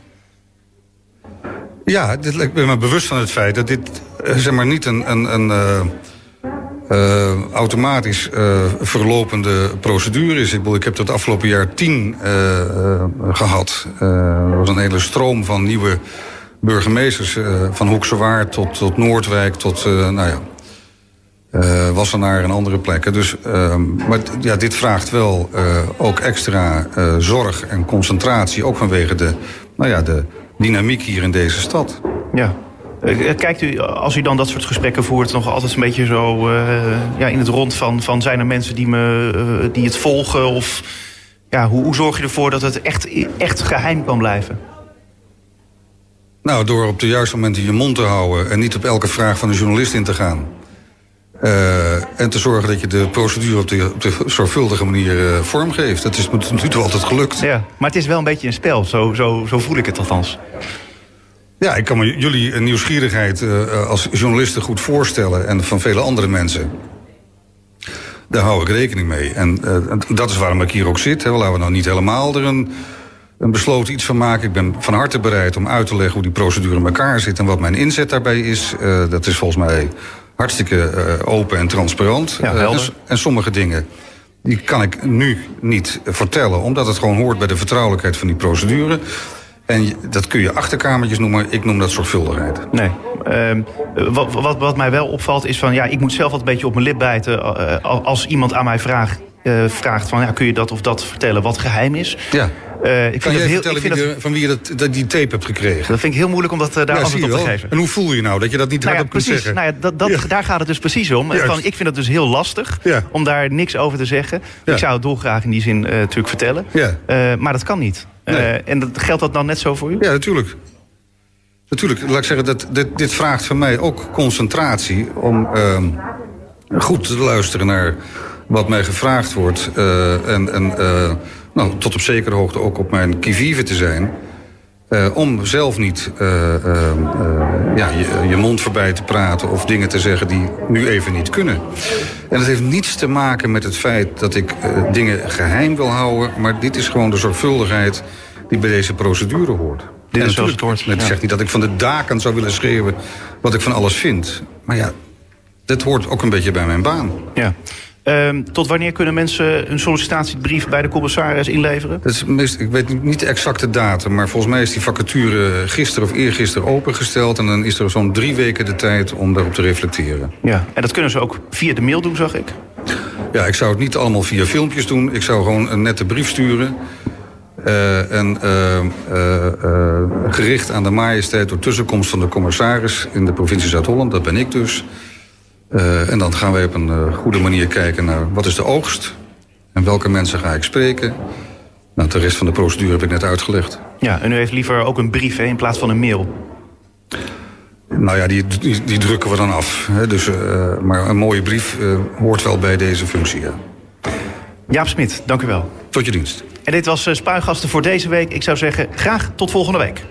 [1.84, 4.84] Ja, dit, ik ben me bewust van het feit dat dit uh, zeg maar niet
[4.84, 5.80] een, een, een uh,
[6.90, 8.28] uh, automatisch
[8.80, 10.52] verlopende procedure is.
[10.52, 12.16] Ik, bedoel, ik heb dat afgelopen jaar tien
[13.32, 13.86] gehad.
[13.98, 15.98] er was een hele stroom van nieuwe
[16.60, 17.38] burgemeesters.
[17.70, 20.40] van Hoekse Waard tot, tot Noordwijk tot nou ja,
[21.62, 23.12] uh, Wassenaar en andere plekken.
[23.12, 23.76] Dus, uh,
[24.08, 26.86] maar ja, dit vraagt wel uh, ook extra
[27.18, 28.64] zorg en concentratie.
[28.64, 29.34] Ook vanwege de,
[29.76, 30.24] nou ja, de
[30.58, 32.00] dynamiek hier in deze stad.
[32.32, 32.54] Ja.
[33.36, 36.50] Kijkt u, als u dan dat soort gesprekken voert, nog altijd een beetje zo
[37.18, 40.46] ja, in het rond van, van zijn er mensen die, me, die het volgen?
[40.46, 40.82] Of
[41.50, 44.58] ja, hoe, hoe zorg je ervoor dat het echt, echt geheim kan blijven?
[46.42, 49.38] Nou, door op de juiste momenten je mond te houden en niet op elke vraag
[49.38, 50.46] van de journalist in te gaan.
[51.42, 55.40] Uh, en te zorgen dat je de procedure op de, op de zorgvuldige manier uh,
[55.40, 56.02] vormgeeft.
[56.02, 57.40] Dat is tot nu toe altijd gelukt.
[57.40, 59.98] Ja, maar het is wel een beetje een spel, zo, zo, zo voel ik het
[59.98, 60.38] althans.
[61.58, 65.46] Ja, ik kan me jullie nieuwsgierigheid uh, als journalisten goed voorstellen...
[65.46, 66.70] en van vele andere mensen.
[68.28, 69.32] Daar hou ik rekening mee.
[69.32, 69.58] En
[70.08, 71.22] dat is waarom ik hier ook zit.
[71.22, 71.30] Hè.
[71.30, 72.72] Laten we nou niet helemaal er een,
[73.38, 74.46] een besloten iets van maken.
[74.46, 77.38] Ik ben van harte bereid om uit te leggen hoe die procedure in elkaar zit...
[77.38, 78.74] en wat mijn inzet daarbij is.
[79.10, 79.88] dat is volgens mij
[80.36, 82.38] hartstikke uh, open en transparant.
[82.42, 83.86] Ja, uh, en, en, sommige dingen
[84.42, 86.60] die kan ik nu niet vertellen...
[86.60, 88.98] omdat het gewoon hoort bij de vertrouwelijkheid van die procedure.
[89.66, 91.46] En dat kun je achterkamertjes noemen.
[91.50, 92.72] Ik noem dat zorgvuldigheid.
[92.72, 92.90] Nee.
[93.24, 93.62] Ehm,
[93.94, 95.74] wat, wat, wat mij wel opvalt is van...
[95.74, 97.42] ja, ik moet zelf wat een beetje op mijn lip bijten...
[97.42, 100.20] eh, als iemand aan mij vraagt, eh, vraagt van...
[100.20, 102.16] Ja, kun je dat of dat vertellen wat geheim is?
[102.30, 102.50] Ja.
[102.82, 104.72] Eh, ik Kan jij heel, vertellen ik vind wie dat, de- van wie je dat,
[104.76, 105.88] dat die tape hebt gekregen?
[105.88, 107.44] dat vind ik heel moeilijk om dat, eh, daar ja, antwoord op te wel.
[107.44, 107.70] geven.
[107.70, 109.44] En hoe voel je nou dat je dat niet Nou ja, hardop kunt precies.
[109.44, 109.62] zeggen?
[109.62, 110.28] Nou ja, dat, dat, Ja.
[110.28, 111.32] Daar gaat het dus precies om.
[111.32, 113.02] Van, ik vind het dus heel lastig Ja.
[113.10, 114.42] om daar niks over te zeggen.
[114.64, 114.72] Ja.
[114.72, 116.66] Ik zou het dolgraag in die zin eh, natuurlijk vertellen.
[116.72, 117.36] Ja.
[117.38, 118.06] Maar dat kan niet.
[118.24, 118.36] Nee.
[118.62, 119.96] en dat, geldt dat dan net zo voor u?
[120.00, 120.54] Ja, natuurlijk.
[121.68, 125.08] Natuurlijk, laat ik zeggen, dat, dit, dit vraagt van mij ook concentratie...
[125.14, 125.84] om ehm,
[126.78, 127.94] goed te luisteren naar
[128.46, 129.70] wat mij gevraagd wordt...
[130.26, 130.72] en, en
[131.56, 134.10] nou, tot op zekere hoogte ook op mijn kivive te zijn...
[134.88, 136.92] eh, om zelf niet eh, eh,
[137.76, 139.50] ja, je, je mond voorbij te praten...
[139.50, 141.60] of dingen te zeggen die nu even niet kunnen.
[142.30, 144.54] En dat heeft niets te maken met het feit dat ik
[144.92, 146.30] dingen geheim wil houden...
[146.38, 148.02] maar dit is gewoon de zorgvuldigheid
[148.48, 149.82] die bij deze procedure hoort.
[150.10, 151.06] Dit En is zoals het hoort, Het ja.
[151.06, 152.94] zegt niet dat ik van de daken zou willen schreeuwen
[153.40, 154.42] wat ik van alles vind.
[154.64, 154.92] Maar ja,
[155.64, 157.10] dat hoort ook een beetje bij mijn baan.
[157.34, 157.54] Ja.
[158.06, 161.98] Ehm, tot wanneer kunnen mensen een sollicitatiebrief bij de commissaris inleveren?
[162.02, 165.68] Het is meest, ik weet niet de exacte datum, maar volgens mij is die vacature
[165.68, 167.38] gisteren of eergisteren opengesteld.
[167.38, 170.32] En dan is er zo'n drie weken de tijd om daarop te reflecteren.
[170.42, 170.64] Ja.
[170.74, 172.52] En dat kunnen ze ook via de mail doen, zag ik.
[173.32, 175.14] Ja, ik zou het niet allemaal via filmpjes doen.
[175.14, 176.76] Ik zou gewoon een nette brief sturen.
[177.64, 178.84] Eh, en eh, eh,
[180.30, 184.10] gericht aan de majesteit door tussenkomst van de commissaris in de provincie Zuid-Holland.
[184.10, 184.84] Dat ben ik dus.
[185.68, 188.64] Eh, en dan gaan wij op een eh, goede manier kijken naar wat is de
[188.64, 189.14] oogst.
[189.72, 191.14] En welke mensen ga ik spreken.
[191.94, 193.80] Nou, de rest van de procedure heb ik net uitgelegd.
[193.98, 196.34] Ja, en u heeft liever ook een brief hè, in plaats van een mail.
[197.88, 199.88] Nou ja, die, die, die drukken we dan af.
[199.92, 200.06] Hè.
[200.06, 201.76] Dus, eh, maar een mooie brief
[202.18, 203.40] hoort wel bij deze functie.
[203.40, 203.54] Ja.
[204.68, 205.70] Jaap Smit, dank u wel.
[205.90, 206.44] Tot je dienst.
[206.64, 208.32] En dit was Spuigasten voor deze week.
[208.32, 210.04] Ik zou zeggen, graag tot volgende week.